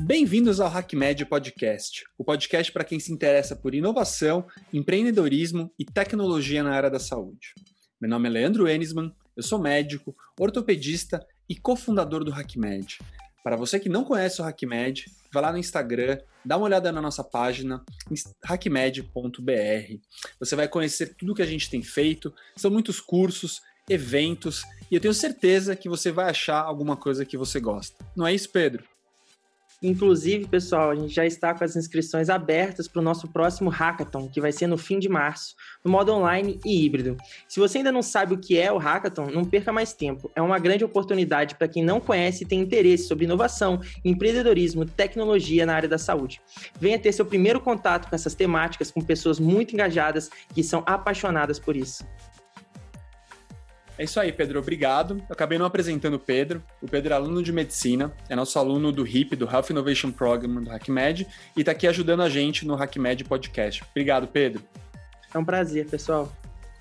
Bem-vindos 0.00 0.60
ao 0.60 0.68
HackMed 0.68 1.26
Podcast, 1.26 2.04
o 2.16 2.22
podcast 2.22 2.70
para 2.70 2.84
quem 2.84 3.00
se 3.00 3.12
interessa 3.12 3.56
por 3.56 3.74
inovação, 3.74 4.46
empreendedorismo 4.72 5.72
e 5.76 5.84
tecnologia 5.84 6.62
na 6.62 6.70
área 6.70 6.88
da 6.88 7.00
saúde. 7.00 7.52
Meu 8.00 8.08
nome 8.08 8.28
é 8.28 8.30
Leandro 8.30 8.68
Enisman, 8.68 9.12
eu 9.36 9.42
sou 9.42 9.58
médico, 9.58 10.14
ortopedista 10.38 11.26
e 11.48 11.56
cofundador 11.56 12.22
do 12.22 12.32
HackMed. 12.32 12.98
Para 13.42 13.56
você 13.56 13.80
que 13.80 13.88
não 13.88 14.04
conhece 14.04 14.40
o 14.40 14.44
HackMed, 14.44 15.06
vá 15.32 15.40
lá 15.40 15.50
no 15.50 15.58
Instagram, 15.58 16.20
dá 16.44 16.56
uma 16.56 16.66
olhada 16.66 16.92
na 16.92 17.02
nossa 17.02 17.24
página 17.24 17.82
hackmed.br. 18.44 19.02
Você 20.38 20.54
vai 20.54 20.68
conhecer 20.68 21.16
tudo 21.16 21.34
que 21.34 21.42
a 21.42 21.46
gente 21.46 21.68
tem 21.68 21.82
feito, 21.82 22.32
são 22.56 22.70
muitos 22.70 23.00
cursos, 23.00 23.60
eventos, 23.90 24.62
e 24.90 24.94
eu 24.94 25.00
tenho 25.00 25.14
certeza 25.14 25.74
que 25.74 25.88
você 25.88 26.12
vai 26.12 26.30
achar 26.30 26.62
alguma 26.62 26.96
coisa 26.96 27.24
que 27.24 27.36
você 27.36 27.58
gosta. 27.58 28.04
Não 28.16 28.26
é 28.26 28.32
isso, 28.32 28.48
Pedro? 28.50 28.84
Inclusive, 29.80 30.48
pessoal, 30.48 30.90
a 30.90 30.94
gente 30.96 31.14
já 31.14 31.24
está 31.24 31.54
com 31.54 31.62
as 31.62 31.76
inscrições 31.76 32.28
abertas 32.28 32.88
para 32.88 32.98
o 32.98 33.02
nosso 33.02 33.28
próximo 33.28 33.70
Hackathon, 33.70 34.28
que 34.28 34.40
vai 34.40 34.50
ser 34.50 34.66
no 34.66 34.76
fim 34.76 34.98
de 34.98 35.08
março, 35.08 35.54
no 35.84 35.92
modo 35.92 36.12
online 36.12 36.58
e 36.66 36.84
híbrido. 36.84 37.16
Se 37.46 37.60
você 37.60 37.78
ainda 37.78 37.92
não 37.92 38.02
sabe 38.02 38.34
o 38.34 38.38
que 38.38 38.58
é 38.58 38.72
o 38.72 38.76
Hackathon, 38.76 39.30
não 39.30 39.44
perca 39.44 39.72
mais 39.72 39.92
tempo. 39.92 40.32
É 40.34 40.42
uma 40.42 40.58
grande 40.58 40.84
oportunidade 40.84 41.54
para 41.54 41.68
quem 41.68 41.84
não 41.84 42.00
conhece 42.00 42.42
e 42.42 42.46
tem 42.46 42.60
interesse 42.60 43.04
sobre 43.04 43.24
inovação, 43.24 43.80
empreendedorismo, 44.04 44.84
tecnologia 44.84 45.64
na 45.64 45.76
área 45.76 45.88
da 45.88 45.98
saúde. 45.98 46.40
Venha 46.80 46.98
ter 46.98 47.12
seu 47.12 47.24
primeiro 47.24 47.60
contato 47.60 48.08
com 48.08 48.16
essas 48.16 48.34
temáticas 48.34 48.90
com 48.90 49.00
pessoas 49.00 49.38
muito 49.38 49.74
engajadas 49.74 50.28
que 50.52 50.64
são 50.64 50.82
apaixonadas 50.86 51.60
por 51.60 51.76
isso. 51.76 52.04
É 53.98 54.04
isso 54.04 54.20
aí, 54.20 54.32
Pedro. 54.32 54.60
Obrigado. 54.60 55.18
Eu 55.28 55.32
acabei 55.32 55.58
não 55.58 55.66
apresentando 55.66 56.14
o 56.14 56.18
Pedro. 56.20 56.62
O 56.80 56.86
Pedro 56.86 57.12
é 57.12 57.16
aluno 57.16 57.42
de 57.42 57.52
medicina, 57.52 58.14
é 58.28 58.36
nosso 58.36 58.56
aluno 58.56 58.92
do 58.92 59.02
HIP, 59.02 59.34
do 59.34 59.44
Health 59.44 59.70
Innovation 59.70 60.12
Program 60.12 60.62
do 60.62 60.70
HackMed, 60.70 61.26
e 61.56 61.60
está 61.60 61.72
aqui 61.72 61.86
ajudando 61.88 62.22
a 62.22 62.28
gente 62.28 62.64
no 62.64 62.80
HackMed 62.80 63.24
Podcast. 63.24 63.82
Obrigado, 63.90 64.28
Pedro. 64.28 64.62
É 65.34 65.36
um 65.36 65.44
prazer, 65.44 65.86
pessoal. 65.86 66.32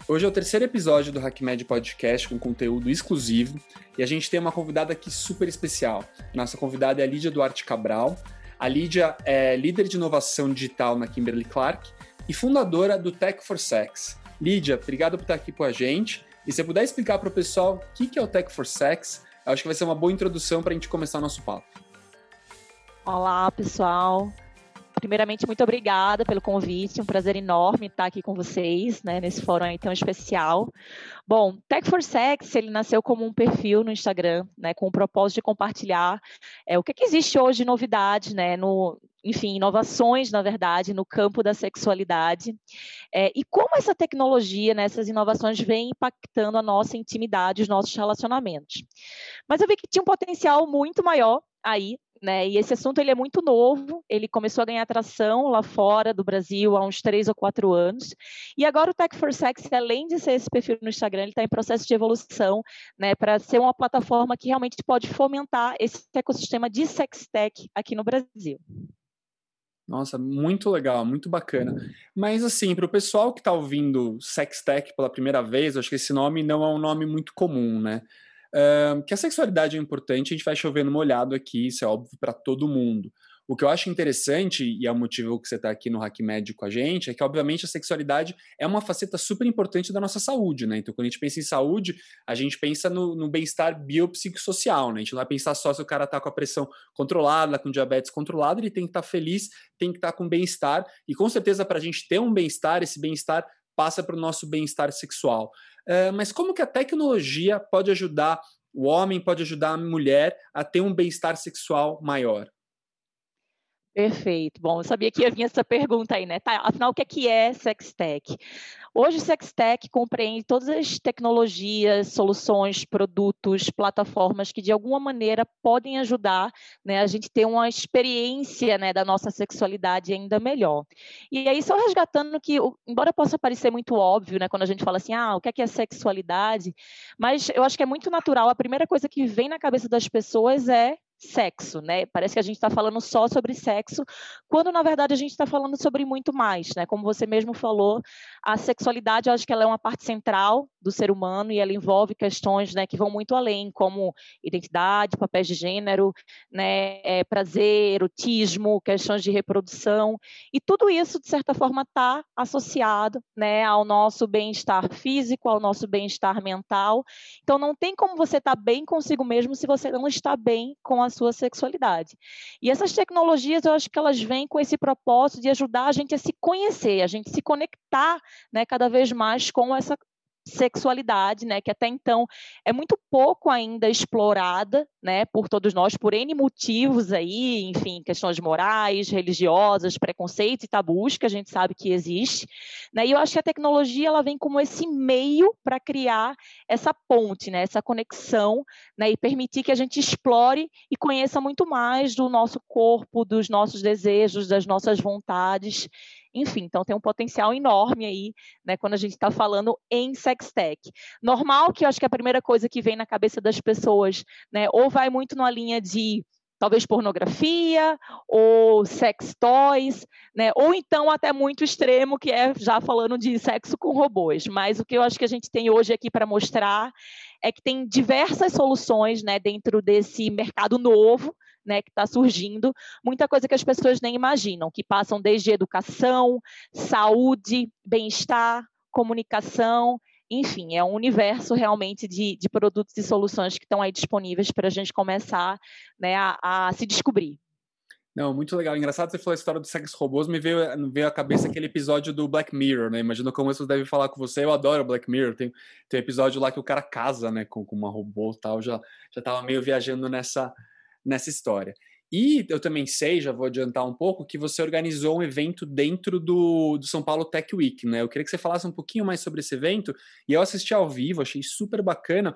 Hoje 0.08 0.26
é 0.26 0.28
o 0.28 0.32
terceiro 0.32 0.64
episódio 0.64 1.12
do 1.12 1.20
HackMed 1.20 1.66
Podcast 1.66 2.30
com 2.30 2.38
conteúdo 2.38 2.90
exclusivo 2.90 3.60
e 3.98 4.04
a 4.04 4.06
gente 4.06 4.30
tem 4.30 4.40
uma 4.40 4.52
convidada 4.52 4.94
aqui 4.94 5.10
super 5.10 5.48
especial. 5.48 6.06
Nossa 6.36 6.56
convidada 6.56 7.02
é 7.02 7.04
a 7.04 7.08
Lídia 7.08 7.32
Duarte 7.32 7.66
Cabral. 7.66 8.16
A 8.60 8.68
Lídia 8.68 9.18
é 9.26 9.56
líder 9.56 9.88
de 9.88 9.98
inovação 9.98 10.54
digital 10.54 10.98
na 10.98 11.08
Kimberly 11.08 11.44
Clark 11.44 11.90
e 12.30 12.34
fundadora 12.34 12.98
do 12.98 13.12
Tech 13.12 13.44
for 13.44 13.58
Sex. 13.58 14.20
Lídia, 14.40 14.80
obrigado 14.82 15.18
por 15.18 15.24
estar 15.24 15.34
aqui 15.34 15.52
com 15.52 15.64
a 15.64 15.72
gente. 15.72 16.27
E 16.48 16.52
se 16.52 16.56
você 16.56 16.64
puder 16.64 16.82
explicar 16.82 17.20
para 17.20 17.28
o 17.28 17.32
pessoal 17.32 17.76
o 17.76 17.94
que 17.94 18.18
é 18.18 18.22
o 18.22 18.28
Tech 18.28 18.50
for 18.50 18.66
Sex, 18.66 19.22
acho 19.46 19.64
que 19.64 19.68
vai 19.68 19.76
ser 19.76 19.84
uma 19.84 19.94
boa 19.94 20.14
introdução 20.14 20.64
para 20.64 20.72
a 20.72 20.74
gente 20.74 20.88
começar 20.88 21.18
o 21.18 21.22
nosso 21.22 21.42
papo. 21.44 21.68
Olá, 23.06 23.52
pessoal. 23.52 24.32
Primeiramente, 24.96 25.46
muito 25.46 25.62
obrigada 25.62 26.24
pelo 26.24 26.42
convite, 26.42 27.02
um 27.02 27.06
prazer 27.06 27.36
enorme 27.36 27.88
estar 27.88 28.06
aqui 28.06 28.22
com 28.22 28.34
vocês, 28.34 29.04
né, 29.04 29.20
nesse 29.20 29.42
fórum 29.42 29.78
tão 29.78 29.92
especial. 29.92 30.72
Bom, 31.28 31.58
Tech 31.68 31.88
for 31.88 32.02
Sex, 32.02 32.56
ele 32.56 32.70
nasceu 32.70 33.04
como 33.04 33.26
um 33.26 33.34
perfil 33.34 33.84
no 33.84 33.92
Instagram, 33.92 34.48
né, 34.58 34.74
com 34.74 34.88
o 34.88 34.92
propósito 34.92 35.36
de 35.36 35.42
compartilhar 35.42 36.20
é, 36.66 36.80
o 36.80 36.84
que, 36.84 36.94
que 36.94 37.04
existe 37.04 37.38
hoje 37.38 37.58
de 37.58 37.66
novidade, 37.66 38.34
né, 38.34 38.56
no, 38.56 38.98
enfim, 39.24 39.56
inovações, 39.56 40.32
na 40.32 40.42
verdade, 40.42 40.94
no 40.94 41.06
campo 41.06 41.44
da 41.44 41.54
sexualidade, 41.54 42.56
é, 43.14 43.32
e 43.36 43.44
como 43.44 43.70
essa 43.76 43.96
tecnologia, 43.96 44.74
né, 44.74 44.84
essas 44.84 45.08
inovações 45.08 45.60
vêm 45.60 45.90
impactando 45.90 46.58
a 46.58 46.62
nossa 46.62 46.98
intimidade, 46.98 47.62
os 47.62 47.68
nossos 47.68 47.96
relacionamentos. 47.96 48.84
Mas 49.48 49.62
eu 49.62 49.68
vi 49.68 49.76
que 49.76 49.88
tinha 49.90 50.02
um 50.02 50.06
potencial 50.06 50.68
muito 50.68 51.04
maior 51.04 51.42
aí 51.64 51.98
né? 52.22 52.48
E 52.48 52.58
esse 52.58 52.74
assunto 52.74 53.00
ele 53.00 53.12
é 53.12 53.16
muito 53.16 53.42
novo, 53.42 54.04
ele 54.10 54.28
começou 54.28 54.62
a 54.62 54.66
ganhar 54.66 54.82
atração 54.82 55.48
lá 55.48 55.62
fora 55.62 56.14
do 56.14 56.24
Brasil 56.24 56.76
há 56.76 56.86
uns 56.86 57.02
três 57.02 57.28
ou 57.28 57.36
quatro 57.36 57.74
anos. 57.74 58.16
E 58.58 58.66
agora 58.66 58.92
o 58.92 58.94
Tech 58.94 59.16
for 59.16 59.34
Sex, 59.34 59.72
além 59.72 60.08
de 60.08 60.20
ser 60.20 60.34
esse 60.34 60.50
perfil 60.50 60.78
no 60.82 60.90
Instagram, 60.90 61.24
ele 61.24 61.32
está 61.32 61.44
em 61.44 61.48
processo 61.48 61.86
de 61.86 61.94
evolução, 61.94 62.62
né, 62.98 63.16
para 63.16 63.40
ser 63.40 63.60
uma 63.60 63.74
plataforma 63.74 64.38
que 64.38 64.48
realmente 64.48 64.78
pode 64.86 65.08
fomentar 65.08 65.76
esse 65.80 66.04
ecossistema 66.16 66.70
de 66.70 66.86
sex 66.86 67.28
tech 67.32 67.70
aqui 67.76 67.96
no 67.96 68.04
Brasil. 68.04 68.60
Nossa, 69.88 70.18
muito 70.18 70.70
legal, 70.70 71.06
muito 71.06 71.30
bacana. 71.30 71.74
Mas 72.14 72.44
assim, 72.44 72.76
para 72.76 72.86
o 72.86 72.90
pessoal 72.90 73.34
que 73.34 73.40
está 73.40 73.54
ouvindo 73.54 74.18
sex 74.20 74.62
tech 74.62 74.94
pela 74.96 75.10
primeira 75.10 75.42
vez, 75.42 75.78
acho 75.78 75.90
que 75.90 75.96
esse 75.96 76.12
nome 76.12 76.44
não 76.44 76.64
é 76.64 76.68
um 76.68 76.78
nome 76.78 77.06
muito 77.06 77.32
comum, 77.34 77.80
né? 77.80 78.02
que 79.06 79.14
a 79.14 79.18
sexualidade 79.18 79.78
é 79.78 79.80
importante, 79.80 80.34
a 80.34 80.38
gente 80.38 80.46
vai 80.46 80.56
chovendo 80.56 80.90
molhado 80.90 81.36
aqui, 81.36 81.68
isso 81.68 81.84
é 81.84 81.88
óbvio 81.88 82.18
para 82.20 82.34
todo 82.34 82.68
mundo. 82.68 83.12
O 83.48 83.56
que 83.56 83.64
eu 83.64 83.70
acho 83.70 83.90
interessante, 83.90 84.66
e 84.66 84.86
é 84.86 84.92
o 84.92 84.96
motivo 84.96 85.40
que 85.40 85.48
você 85.48 85.56
está 85.56 85.70
aqui 85.70 85.90
no 85.90 86.00
Hack 86.00 86.18
com 86.54 86.66
a 86.66 86.70
gente, 86.70 87.10
é 87.10 87.14
que, 87.14 87.24
obviamente, 87.24 87.64
a 87.64 87.68
sexualidade 87.68 88.36
é 88.60 88.68
uma 88.68 88.82
faceta 88.82 89.18
super 89.18 89.48
importante 89.48 89.94
da 89.94 90.02
nossa 90.02 90.20
saúde, 90.20 90.68
né? 90.68 90.80
Então, 90.80 90.94
quando 90.94 91.06
a 91.06 91.10
gente 91.10 91.20
pensa 91.20 91.40
em 91.40 91.44
saúde, 91.44 91.96
a 92.28 92.36
gente 92.36 92.60
pensa 92.60 92.90
no, 92.90 93.16
no 93.16 93.30
bem-estar 93.30 93.82
biopsicossocial, 93.86 94.92
né? 94.92 94.96
A 94.96 95.04
gente 95.04 95.14
não 95.14 95.20
vai 95.20 95.26
pensar 95.26 95.56
só 95.56 95.74
se 95.74 95.82
o 95.82 95.86
cara 95.86 96.04
está 96.04 96.20
com 96.20 96.28
a 96.28 96.32
pressão 96.32 96.68
controlada, 96.94 97.58
com 97.58 97.72
diabetes 97.72 98.12
controlado, 98.12 98.60
ele 98.60 98.70
tem 98.70 98.84
que 98.84 98.90
estar 98.90 99.02
tá 99.02 99.08
feliz, 99.08 99.48
tem 99.80 99.94
que 99.94 99.98
estar 99.98 100.12
tá 100.12 100.18
com 100.18 100.28
bem-estar, 100.28 100.86
e 101.08 101.16
com 101.16 101.30
certeza, 101.30 101.64
para 101.64 101.78
a 101.78 101.82
gente 101.82 102.06
ter 102.06 102.20
um 102.20 102.34
bem-estar, 102.34 102.84
esse 102.84 103.00
bem-estar 103.00 103.46
passa 103.78 104.04
para 104.04 104.18
o 104.18 104.20
nosso 104.20 104.46
bem-estar 104.46 104.92
sexual. 104.92 105.52
Uh, 105.88 106.12
mas 106.12 106.34
como 106.34 106.54
que 106.54 106.62
a 106.62 106.68
tecnologia 106.68 107.62
pode 107.62 107.92
ajudar 107.92 108.42
o 108.74 108.88
homem, 108.88 109.22
pode 109.22 109.44
ajudar 109.44 109.70
a 109.70 109.78
mulher 109.78 110.36
a 110.54 110.66
ter 110.66 110.82
um 110.82 110.94
bem-estar 110.94 111.38
sexual 111.38 112.02
maior? 112.02 112.50
Perfeito. 113.98 114.62
Bom, 114.62 114.80
eu 114.80 114.84
sabia 114.84 115.10
que 115.10 115.24
ia 115.24 115.32
vir 115.32 115.42
essa 115.42 115.64
pergunta 115.64 116.14
aí, 116.14 116.24
né? 116.28 116.40
Tá, 116.40 116.62
afinal, 116.64 116.92
o 116.92 116.94
que 116.94 117.02
é, 117.02 117.06
que 117.06 117.28
é 117.28 117.52
Sextech? 117.52 118.38
Hoje, 118.94 119.20
Sextech 119.20 119.90
compreende 119.90 120.44
todas 120.44 120.70
as 120.70 121.00
tecnologias, 121.00 122.10
soluções, 122.14 122.86
produtos, 122.86 123.72
plataformas 123.72 124.52
que, 124.52 124.62
de 124.62 124.72
alguma 124.72 125.00
maneira, 125.00 125.48
podem 125.64 125.98
ajudar 125.98 126.52
né, 126.86 127.00
a 127.00 127.08
gente 127.08 127.28
ter 127.28 127.48
uma 127.48 127.68
experiência 127.68 128.78
né, 128.78 128.94
da 128.94 129.04
nossa 129.04 129.32
sexualidade 129.32 130.14
ainda 130.14 130.40
melhor. 130.40 130.86
E 131.32 131.50
aí, 131.50 131.64
só 131.64 131.76
resgatando 131.76 132.40
que, 132.40 132.60
embora 132.88 133.12
possa 133.12 133.40
parecer 133.40 133.72
muito 133.72 133.96
óbvio, 133.96 134.38
né, 134.40 134.48
quando 134.48 134.62
a 134.62 134.68
gente 134.68 134.84
fala 134.84 134.98
assim, 134.98 135.14
ah, 135.14 135.36
o 135.36 135.42
que 135.42 135.50
é, 135.50 135.52
que 135.52 135.62
é 135.64 135.66
sexualidade? 135.66 136.72
Mas 137.18 137.50
eu 137.50 137.64
acho 137.64 137.76
que 137.76 137.82
é 137.82 137.88
muito 137.88 138.12
natural. 138.12 138.48
A 138.48 138.54
primeira 138.54 138.86
coisa 138.86 139.10
que 139.10 139.26
vem 139.26 139.50
na 139.50 139.58
cabeça 139.58 139.90
das 139.90 140.08
pessoas 140.08 140.70
é 140.70 141.00
sexo, 141.18 141.82
né? 141.82 142.06
Parece 142.06 142.36
que 142.36 142.40
a 142.40 142.44
gente 142.44 142.56
está 142.56 142.70
falando 142.70 143.02
só 143.02 143.28
sobre 143.28 143.54
sexo, 143.54 144.04
quando 144.48 144.72
na 144.72 144.84
verdade 144.84 145.14
a 145.14 145.18
gente 145.18 145.32
está 145.32 145.46
falando 145.46 145.82
sobre 145.82 146.06
muito 146.06 146.34
mais, 146.34 146.70
né? 146.76 146.86
Como 146.86 147.04
você 147.04 147.26
mesmo 147.26 147.54
falou, 147.54 148.02
a 148.44 148.58
sexualidade, 148.58 149.30
eu 149.30 149.34
acho 149.34 149.46
que 149.46 149.54
ela 149.54 149.64
é 149.64 149.68
uma 149.68 149.80
parte 149.80 150.04
central 150.04 150.68
do 150.82 150.92
ser 150.92 151.12
humano 151.12 151.52
e 151.52 151.60
ela 151.60 151.74
envolve 151.74 152.16
questões, 152.16 152.74
né, 152.74 152.88
que 152.88 152.96
vão 152.96 153.10
muito 153.10 153.36
além, 153.36 153.72
como 153.72 154.14
identidade, 154.44 155.18
papéis 155.18 155.48
de 155.48 155.54
gênero, 155.54 156.14
né, 156.52 157.02
é, 157.04 157.24
prazer, 157.26 157.96
erotismo, 157.96 158.80
questões 158.82 159.22
de 159.22 159.30
reprodução 159.30 160.18
e 160.54 160.62
tudo 160.62 160.90
isso 160.90 161.20
de 161.20 161.28
certa 161.28 161.54
forma 161.54 161.82
está 161.82 162.24
associado, 162.36 163.22
né, 163.36 163.66
ao 163.66 163.84
nosso 163.84 164.26
bem-estar 164.28 164.94
físico, 164.94 165.50
ao 165.50 165.60
nosso 165.60 165.88
bem-estar 165.88 166.42
mental. 166.42 167.04
Então 167.44 167.58
não 167.58 167.76
tem 167.76 167.96
como 167.96 168.16
você 168.16 168.38
estar 168.38 168.56
tá 168.56 168.62
bem 168.62 168.86
consigo 168.86 169.26
mesmo 169.26 169.56
se 169.56 169.68
você 169.68 169.92
não 169.92 170.08
está 170.08 170.38
bem 170.38 170.76
com 170.82 171.04
a 171.04 171.07
a 171.08 171.10
sua 171.10 171.34
sexualidade. 171.34 172.18
E 172.62 172.70
essas 172.70 172.94
tecnologias, 172.94 173.66
eu 173.66 173.74
acho 173.74 173.90
que 173.90 173.98
elas 173.98 174.22
vêm 174.22 174.48
com 174.48 174.60
esse 174.60 174.78
propósito 174.78 175.42
de 175.42 175.50
ajudar 175.50 175.86
a 175.86 175.92
gente 175.92 176.14
a 176.14 176.18
se 176.18 176.34
conhecer, 176.40 177.02
a 177.02 177.08
gente 177.08 177.30
se 177.30 177.42
conectar 177.42 178.22
né, 178.54 178.66
cada 178.66 178.88
vez 178.88 179.12
mais 179.12 179.50
com 179.50 179.76
essa 179.76 179.98
sexualidade, 180.48 181.46
né, 181.46 181.62
que 181.62 181.72
até 181.72 181.88
então 181.88 182.26
é 182.66 182.74
muito 182.74 182.98
pouco 183.10 183.50
ainda 183.50 183.90
explorada, 183.90 184.88
né, 185.02 185.26
por 185.26 185.48
todos 185.48 185.74
nós, 185.74 185.96
por 185.96 186.14
N 186.14 186.34
motivos 186.34 187.14
aí, 187.14 187.64
enfim, 187.66 188.02
questões 188.04 188.40
morais, 188.40 189.10
religiosas, 189.10 189.98
preconceitos 189.98 190.66
e 190.66 190.68
tabus 190.68 191.18
que 191.18 191.26
a 191.26 191.30
gente 191.30 191.50
sabe 191.50 191.76
que 191.76 191.92
existe, 191.92 192.48
né, 192.94 193.06
e 193.06 193.12
eu 193.12 193.18
acho 193.18 193.34
que 193.34 193.40
a 193.40 193.44
tecnologia 193.44 194.08
ela 194.08 194.22
vem 194.22 194.38
como 194.38 194.60
esse 194.60 194.88
meio 194.88 195.54
para 195.64 195.80
criar 195.80 196.36
essa 196.68 196.94
ponte, 197.08 197.52
né, 197.52 197.62
essa 197.62 197.82
conexão, 197.82 198.64
né, 198.98 199.12
e 199.12 199.18
permitir 199.18 199.64
que 199.64 199.72
a 199.72 199.76
gente 199.76 200.00
explore 200.00 200.70
e 200.92 200.98
conheça 200.98 201.40
muito 201.40 201.68
mais 201.68 202.16
do 202.16 202.30
nosso 202.30 202.62
corpo, 202.68 203.26
dos 203.26 203.50
nossos 203.50 203.82
desejos, 203.82 204.48
das 204.48 204.66
nossas 204.66 205.00
vontades, 205.00 205.88
enfim, 206.42 206.64
então 206.64 206.84
tem 206.84 206.96
um 206.96 207.02
potencial 207.02 207.54
enorme 207.54 208.06
aí, 208.06 208.34
né, 208.66 208.78
quando 208.78 208.94
a 208.94 208.98
gente 208.98 209.14
está 209.14 209.32
falando 209.32 209.78
em 209.90 210.14
sextech. 210.14 210.92
Normal 211.22 211.74
que 211.74 211.86
eu 211.86 211.90
acho 211.90 212.00
que 212.00 212.06
a 212.06 212.10
primeira 212.10 212.42
coisa 212.42 212.70
que 212.70 212.82
vem 212.82 212.96
na 212.96 213.06
cabeça 213.06 213.42
das 213.42 213.60
pessoas, 213.60 214.24
né, 214.52 214.68
ou 214.72 214.90
vai 214.90 215.10
muito 215.10 215.36
numa 215.36 215.52
linha 215.52 215.82
de 215.82 216.24
talvez 216.60 216.86
pornografia 216.86 217.98
ou 218.28 218.86
sex 218.86 219.36
toys, 219.40 220.06
né? 220.36 220.52
Ou 220.56 220.74
então 220.74 221.10
até 221.10 221.32
muito 221.32 221.64
extremo 221.64 222.18
que 222.18 222.32
é 222.32 222.54
já 222.58 222.82
falando 222.82 223.18
de 223.18 223.38
sexo 223.38 223.78
com 223.78 223.94
robôs. 223.94 224.48
Mas 224.48 224.80
o 224.80 224.86
que 224.86 224.98
eu 224.98 225.04
acho 225.04 225.18
que 225.18 225.26
a 225.26 225.30
gente 225.30 225.50
tem 225.52 225.70
hoje 225.70 225.94
aqui 225.94 226.10
para 226.10 226.26
mostrar 226.26 226.92
é 227.44 227.52
que 227.52 227.62
tem 227.62 227.88
diversas 227.88 228.54
soluções, 228.54 229.24
né, 229.24 229.40
dentro 229.40 229.82
desse 229.82 230.30
mercado 230.30 230.78
novo, 230.78 231.36
né, 231.66 231.82
que 231.82 231.90
está 231.90 232.08
surgindo, 232.08 232.74
muita 233.04 233.28
coisa 233.28 233.48
que 233.48 233.54
as 233.54 233.64
pessoas 233.64 234.00
nem 234.02 234.16
imaginam, 234.16 234.72
que 234.72 234.84
passam 234.84 235.22
desde 235.22 235.52
educação, 235.52 236.40
saúde, 236.74 237.70
bem-estar, 237.86 238.66
comunicação, 238.90 240.00
enfim, 240.30 240.76
é 240.76 240.84
um 240.84 240.94
universo 240.94 241.54
realmente 241.54 242.08
de, 242.08 242.38
de 242.38 242.50
produtos 242.50 242.96
e 242.98 243.04
soluções 243.04 243.58
que 243.58 243.66
estão 243.66 243.82
aí 243.82 243.92
disponíveis 243.92 244.52
para 244.52 244.68
a 244.68 244.72
gente 244.72 244.92
começar 244.92 245.58
né, 246.00 246.16
a, 246.16 246.38
a 246.42 246.74
se 246.74 246.86
descobrir. 246.86 247.40
Não, 248.18 248.34
muito 248.34 248.56
legal. 248.56 248.76
Engraçado 248.76 249.12
você 249.12 249.20
falou 249.20 249.34
a 249.34 249.36
história 249.36 249.62
dos 249.62 249.70
sex 249.70 249.94
robôs, 249.94 250.28
me 250.28 250.40
veio, 250.40 250.58
veio 250.92 251.06
à 251.06 251.12
cabeça 251.12 251.48
aquele 251.48 251.68
episódio 251.68 252.12
do 252.12 252.28
Black 252.28 252.56
Mirror, 252.56 252.90
né? 252.90 252.98
Imagina 252.98 253.32
como 253.32 253.52
isso 253.52 253.68
deve 253.68 253.86
falar 253.86 254.10
com 254.10 254.18
você. 254.18 254.44
Eu 254.44 254.52
adoro 254.52 254.84
Black 254.84 255.08
Mirror. 255.08 255.36
Tem, 255.36 255.54
tem 255.88 256.00
um 256.00 256.02
episódio 256.02 256.42
lá 256.42 256.52
que 256.52 256.60
o 256.60 256.64
cara 256.64 256.82
casa, 256.82 257.30
né, 257.30 257.46
com, 257.46 257.64
com 257.64 257.76
uma 257.76 257.92
robô 257.92 258.32
e 258.32 258.40
tal. 258.40 258.60
Já, 258.60 258.82
já 259.14 259.22
tava 259.22 259.44
meio 259.44 259.62
viajando 259.62 260.10
nessa, 260.10 260.52
nessa 261.06 261.30
história. 261.30 261.76
E 262.12 262.44
eu 262.50 262.60
também 262.60 262.88
sei, 262.88 263.22
já 263.22 263.32
vou 263.32 263.46
adiantar 263.46 263.88
um 263.88 263.94
pouco, 263.94 264.26
que 264.26 264.40
você 264.40 264.64
organizou 264.64 265.20
um 265.20 265.22
evento 265.22 265.64
dentro 265.64 266.20
do, 266.20 266.80
do 266.80 266.88
São 266.88 267.04
Paulo 267.04 267.24
Tech 267.24 267.56
Week, 267.56 267.86
né? 267.86 268.02
Eu 268.02 268.10
queria 268.10 268.24
que 268.24 268.32
você 268.32 268.38
falasse 268.40 268.66
um 268.66 268.72
pouquinho 268.72 269.06
mais 269.06 269.20
sobre 269.20 269.42
esse 269.42 269.54
evento. 269.54 269.94
E 270.28 270.34
eu 270.34 270.42
assisti 270.42 270.74
ao 270.74 270.90
vivo, 270.90 271.22
achei 271.22 271.44
super 271.44 271.84
bacana. 271.84 272.34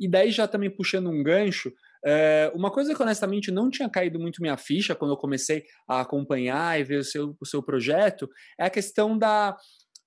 E 0.00 0.08
daí, 0.08 0.32
já 0.32 0.48
também 0.48 0.68
puxando 0.68 1.08
um 1.08 1.22
gancho, 1.22 1.72
é, 2.04 2.50
uma 2.54 2.70
coisa 2.70 2.94
que 2.94 3.02
honestamente 3.02 3.50
não 3.50 3.70
tinha 3.70 3.88
caído 3.88 4.18
muito 4.18 4.40
minha 4.40 4.56
ficha 4.56 4.94
quando 4.94 5.12
eu 5.12 5.16
comecei 5.16 5.64
a 5.88 6.00
acompanhar 6.00 6.80
e 6.80 6.84
ver 6.84 6.98
o 6.98 7.04
seu, 7.04 7.36
o 7.40 7.46
seu 7.46 7.62
projeto 7.62 8.28
é 8.58 8.64
a 8.64 8.70
questão 8.70 9.18
da, 9.18 9.56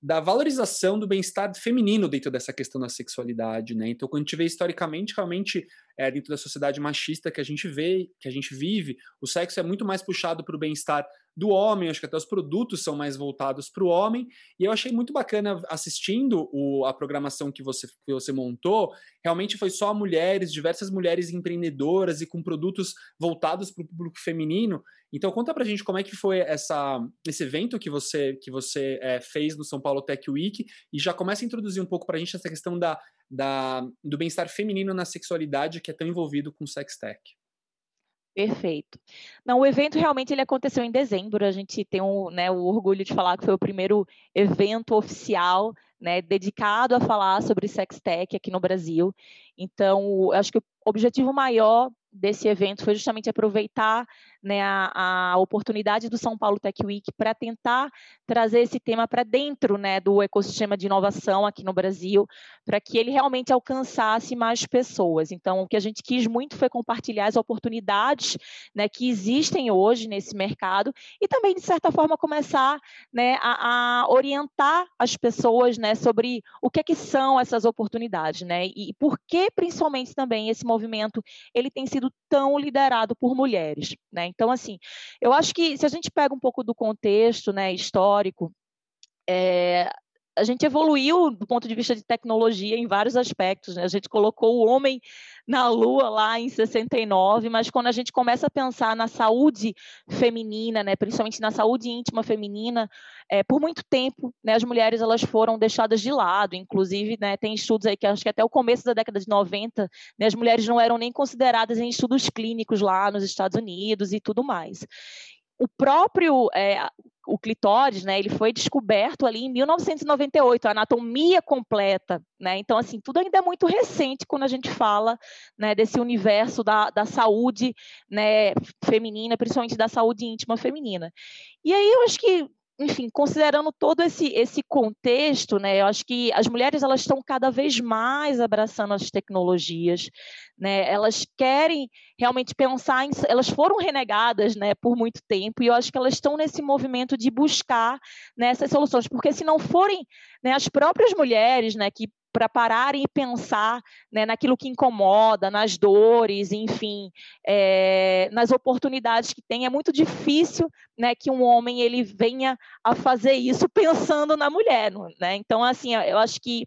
da 0.01 0.19
valorização 0.19 0.99
do 0.99 1.07
bem-estar 1.07 1.49
feminino 1.55 2.09
dentro 2.09 2.29
dessa 2.29 2.51
questão 2.51 2.81
da 2.81 2.89
sexualidade, 2.89 3.73
né? 3.73 3.89
Então, 3.89 4.09
quando 4.09 4.21
a 4.21 4.25
gente 4.25 4.35
vê 4.35 4.43
historicamente, 4.43 5.13
realmente, 5.15 5.65
é, 5.97 6.11
dentro 6.11 6.29
da 6.29 6.37
sociedade 6.37 6.79
machista 6.81 7.31
que 7.31 7.39
a 7.39 7.43
gente 7.43 7.67
vê, 7.69 8.09
que 8.19 8.27
a 8.27 8.31
gente 8.31 8.53
vive, 8.53 8.97
o 9.21 9.27
sexo 9.27 9.59
é 9.59 9.63
muito 9.63 9.85
mais 9.85 10.01
puxado 10.01 10.43
para 10.43 10.55
o 10.55 10.59
bem-estar 10.59 11.07
do 11.35 11.49
homem, 11.49 11.89
acho 11.89 11.99
que 11.99 12.05
até 12.05 12.15
os 12.15 12.25
produtos 12.25 12.83
são 12.83 12.95
mais 12.95 13.17
voltados 13.17 13.69
para 13.69 13.83
o 13.83 13.87
homem, 13.87 14.27
e 14.59 14.65
eu 14.65 14.71
achei 14.71 14.91
muito 14.91 15.11
bacana 15.11 15.61
assistindo 15.67 16.49
o, 16.51 16.85
a 16.85 16.93
programação 16.93 17.51
que 17.51 17.63
você, 17.63 17.87
que 17.87 18.13
você 18.13 18.31
montou, 18.31 18.91
realmente 19.23 19.57
foi 19.57 19.69
só 19.69 19.93
mulheres, 19.93 20.51
diversas 20.51 20.89
mulheres 20.89 21.31
empreendedoras 21.31 22.21
e 22.21 22.27
com 22.27 22.43
produtos 22.43 22.93
voltados 23.19 23.71
para 23.71 23.83
o 23.83 23.87
público 23.87 24.19
feminino, 24.19 24.83
então 25.11 25.31
conta 25.31 25.53
pra 25.53 25.63
gente 25.63 25.83
como 25.83 25.97
é 25.97 26.03
que 26.03 26.15
foi 26.15 26.39
essa, 26.39 26.99
esse 27.27 27.43
evento 27.43 27.77
que 27.77 27.89
você, 27.89 28.35
que 28.41 28.49
você 28.49 28.99
é, 29.01 29.19
fez 29.19 29.57
no 29.57 29.63
São 29.63 29.79
Paulo 29.79 30.01
Tech 30.01 30.29
Week, 30.29 30.65
e 30.91 30.99
já 30.99 31.13
começa 31.13 31.43
a 31.43 31.45
introduzir 31.45 31.81
um 31.81 31.85
pouco 31.85 32.05
pra 32.05 32.17
gente 32.17 32.35
essa 32.35 32.49
questão 32.49 32.77
da, 32.77 32.99
da, 33.29 33.81
do 34.03 34.17
bem-estar 34.17 34.47
feminino 34.49 34.93
na 34.93 35.05
sexualidade 35.05 35.81
que 35.81 35.91
é 35.91 35.93
tão 35.93 36.07
envolvido 36.07 36.53
com 36.53 36.65
sex 36.65 36.97
tech. 36.97 37.19
Perfeito. 38.35 38.99
Não, 39.45 39.59
o 39.59 39.65
evento 39.65 39.99
realmente 39.99 40.33
ele 40.33 40.41
aconteceu 40.41 40.83
em 40.83 40.91
dezembro. 40.91 41.45
A 41.45 41.51
gente 41.51 41.85
tem 41.85 42.01
um, 42.01 42.31
né, 42.31 42.49
o 42.49 42.63
orgulho 42.65 43.05
de 43.05 43.13
falar 43.13 43.37
que 43.37 43.45
foi 43.45 43.53
o 43.53 43.59
primeiro 43.59 44.07
evento 44.33 44.95
oficial 44.95 45.73
né, 46.03 46.21
dedicado 46.21 46.95
a 46.95 46.99
falar 46.99 47.41
sobre 47.41 47.67
sex 47.67 47.99
tech 48.01 48.35
aqui 48.35 48.51
no 48.51 48.59
Brasil. 48.59 49.15
Então, 49.57 50.31
acho 50.33 50.51
que 50.51 50.57
o 50.57 50.63
objetivo 50.85 51.31
maior 51.31 51.89
desse 52.11 52.47
evento 52.47 52.83
foi 52.83 52.93
justamente 52.95 53.29
aproveitar 53.29 54.05
né, 54.43 54.61
a, 54.61 55.31
a, 55.31 55.37
oportunidade 55.37 56.09
do 56.09 56.17
São 56.17 56.37
Paulo 56.37 56.59
Tech 56.59 56.85
Week 56.85 57.11
para 57.17 57.33
tentar 57.33 57.89
trazer 58.27 58.59
esse 58.59 58.79
tema 58.79 59.07
para 59.07 59.23
dentro 59.23 59.77
né, 59.77 59.99
do 59.99 60.21
ecossistema 60.21 60.75
de 60.75 60.85
inovação 60.85 61.45
aqui 61.45 61.63
no 61.63 61.73
Brasil, 61.73 62.27
para 62.65 62.81
que 62.81 62.97
ele 62.97 63.11
realmente 63.11 63.53
alcançasse 63.53 64.35
mais 64.35 64.65
pessoas. 64.65 65.31
Então, 65.31 65.61
o 65.61 65.67
que 65.67 65.77
a 65.77 65.79
gente 65.79 66.03
quis 66.03 66.27
muito 66.27 66.57
foi 66.57 66.69
compartilhar 66.69 67.27
as 67.27 67.37
oportunidades 67.37 68.37
né, 68.75 68.89
que 68.89 69.09
existem 69.09 69.71
hoje 69.71 70.07
nesse 70.07 70.35
mercado 70.35 70.93
e 71.21 71.27
também, 71.27 71.55
de 71.55 71.61
certa 71.61 71.91
forma, 71.91 72.17
começar 72.17 72.79
né, 73.11 73.37
a, 73.41 74.01
a, 74.01 74.09
orientar 74.09 74.85
as 74.99 75.15
pessoas 75.15 75.77
né, 75.77 75.95
sobre 75.95 76.41
o 76.61 76.69
que, 76.69 76.81
é 76.81 76.83
que 76.83 76.95
são 76.95 77.39
essas 77.39 77.63
oportunidades 77.63 78.41
né, 78.41 78.65
e 78.67 78.93
por 78.99 79.17
que, 79.25 79.49
principalmente, 79.51 80.13
também 80.13 80.49
esse 80.49 80.65
movimento 80.65 81.23
ele 81.53 81.71
tem 81.71 81.85
sido 81.85 82.11
tão 82.27 82.57
liderado 82.57 83.15
por 83.15 83.35
mulheres. 83.35 83.95
Né? 84.11 84.32
Então, 84.33 84.51
assim, 84.51 84.77
eu 85.21 85.31
acho 85.31 85.53
que 85.53 85.77
se 85.77 85.85
a 85.85 85.89
gente 85.89 86.11
pega 86.11 86.33
um 86.33 86.39
pouco 86.39 86.63
do 86.63 86.75
contexto 86.75 87.53
né, 87.53 87.73
histórico, 87.73 88.51
é, 89.29 89.89
a 90.35 90.43
gente 90.43 90.65
evoluiu 90.65 91.29
do 91.29 91.45
ponto 91.45 91.67
de 91.67 91.75
vista 91.75 91.95
de 91.95 92.03
tecnologia 92.03 92.75
em 92.75 92.87
vários 92.87 93.15
aspectos. 93.15 93.75
Né? 93.75 93.83
A 93.83 93.87
gente 93.87 94.09
colocou 94.09 94.55
o 94.55 94.67
homem 94.67 94.99
na 95.47 95.69
Lua 95.69 96.09
lá 96.09 96.39
em 96.39 96.49
69, 96.49 97.49
mas 97.49 97.69
quando 97.69 97.87
a 97.87 97.91
gente 97.91 98.11
começa 98.11 98.47
a 98.47 98.49
pensar 98.49 98.95
na 98.95 99.07
saúde 99.07 99.75
feminina, 100.09 100.83
né, 100.83 100.95
principalmente 100.95 101.41
na 101.41 101.51
saúde 101.51 101.89
íntima 101.89 102.23
feminina, 102.23 102.89
é, 103.29 103.43
por 103.43 103.59
muito 103.59 103.83
tempo, 103.89 104.33
né, 104.43 104.53
as 104.53 104.63
mulheres 104.63 105.01
elas 105.01 105.21
foram 105.21 105.57
deixadas 105.57 106.01
de 106.01 106.11
lado. 106.11 106.55
Inclusive, 106.55 107.17
né, 107.19 107.37
tem 107.37 107.53
estudos 107.53 107.85
aí 107.85 107.97
que 107.97 108.07
acho 108.07 108.23
que 108.23 108.29
até 108.29 108.43
o 108.43 108.49
começo 108.49 108.85
da 108.85 108.93
década 108.93 109.19
de 109.19 109.27
90, 109.27 109.89
né, 110.17 110.25
as 110.25 110.35
mulheres 110.35 110.67
não 110.67 110.79
eram 110.79 110.97
nem 110.97 111.11
consideradas 111.11 111.77
em 111.77 111.89
estudos 111.89 112.29
clínicos 112.29 112.81
lá 112.81 113.11
nos 113.11 113.23
Estados 113.23 113.57
Unidos 113.57 114.13
e 114.13 114.19
tudo 114.19 114.43
mais 114.43 114.85
o 115.63 115.67
próprio 115.67 116.49
é, 116.53 116.85
o 117.25 117.37
clitóris, 117.37 118.03
né, 118.03 118.19
ele 118.19 118.29
foi 118.29 118.51
descoberto 118.51 119.25
ali 119.25 119.45
em 119.45 119.51
1998, 119.51 120.65
a 120.65 120.71
anatomia 120.71 121.41
completa, 121.41 122.21
né, 122.39 122.57
então, 122.57 122.77
assim, 122.77 122.99
tudo 122.99 123.19
ainda 123.19 123.37
é 123.37 123.41
muito 123.41 123.65
recente 123.65 124.25
quando 124.27 124.43
a 124.43 124.47
gente 124.47 124.69
fala, 124.69 125.17
né, 125.57 125.73
desse 125.73 125.99
universo 125.99 126.63
da, 126.63 126.89
da 126.89 127.05
saúde, 127.05 127.73
né, 128.09 128.53
feminina, 128.83 129.37
principalmente 129.37 129.77
da 129.77 129.87
saúde 129.87 130.25
íntima 130.25 130.57
feminina. 130.57 131.11
E 131.63 131.73
aí 131.73 131.91
eu 131.91 132.03
acho 132.03 132.19
que 132.19 132.49
enfim, 132.79 133.07
considerando 133.11 133.71
todo 133.71 134.01
esse, 134.01 134.27
esse 134.33 134.63
contexto, 134.63 135.59
né, 135.59 135.81
eu 135.81 135.85
acho 135.85 136.03
que 136.03 136.31
as 136.33 136.47
mulheres 136.47 136.81
elas 136.81 137.01
estão 137.01 137.21
cada 137.25 137.51
vez 137.51 137.79
mais 137.79 138.39
abraçando 138.39 138.93
as 138.93 139.11
tecnologias, 139.11 140.09
né, 140.57 140.89
elas 140.91 141.25
querem 141.37 141.89
realmente 142.19 142.55
pensar 142.55 143.05
em, 143.05 143.11
elas 143.27 143.47
foram 143.47 143.77
renegadas, 143.77 144.55
né, 144.55 144.73
por 144.75 144.95
muito 144.95 145.21
tempo 145.27 145.61
e 145.61 145.67
eu 145.67 145.73
acho 145.73 145.91
que 145.91 145.97
elas 145.97 146.15
estão 146.15 146.35
nesse 146.35 146.61
movimento 146.61 147.15
de 147.15 147.29
buscar 147.29 147.99
né, 148.35 148.47
essas 148.47 148.71
soluções, 148.71 149.07
porque 149.07 149.31
se 149.31 149.43
não 149.43 149.59
forem 149.59 150.05
né, 150.43 150.51
as 150.53 150.67
próprias 150.67 151.13
mulheres, 151.13 151.75
né, 151.75 151.91
que 151.91 152.09
para 152.33 152.49
pararem 152.49 153.03
e 153.03 153.07
pensar 153.07 153.79
né, 154.11 154.25
naquilo 154.25 154.57
que 154.57 154.67
incomoda, 154.67 155.51
nas 155.51 155.77
dores, 155.77 156.51
enfim, 156.51 157.11
é, 157.47 158.27
nas 158.31 158.51
oportunidades 158.51 159.31
que 159.31 159.41
tem. 159.47 159.65
É 159.65 159.69
muito 159.69 159.93
difícil 159.93 160.67
né, 160.97 161.13
que 161.13 161.29
um 161.29 161.43
homem 161.43 161.81
ele 161.81 162.03
venha 162.03 162.57
a 162.83 162.95
fazer 162.95 163.33
isso 163.33 163.69
pensando 163.73 164.35
na 164.35 164.49
mulher. 164.49 164.91
Né? 165.21 165.35
Então, 165.35 165.63
assim, 165.63 165.93
eu 165.93 166.17
acho 166.17 166.41
que 166.41 166.65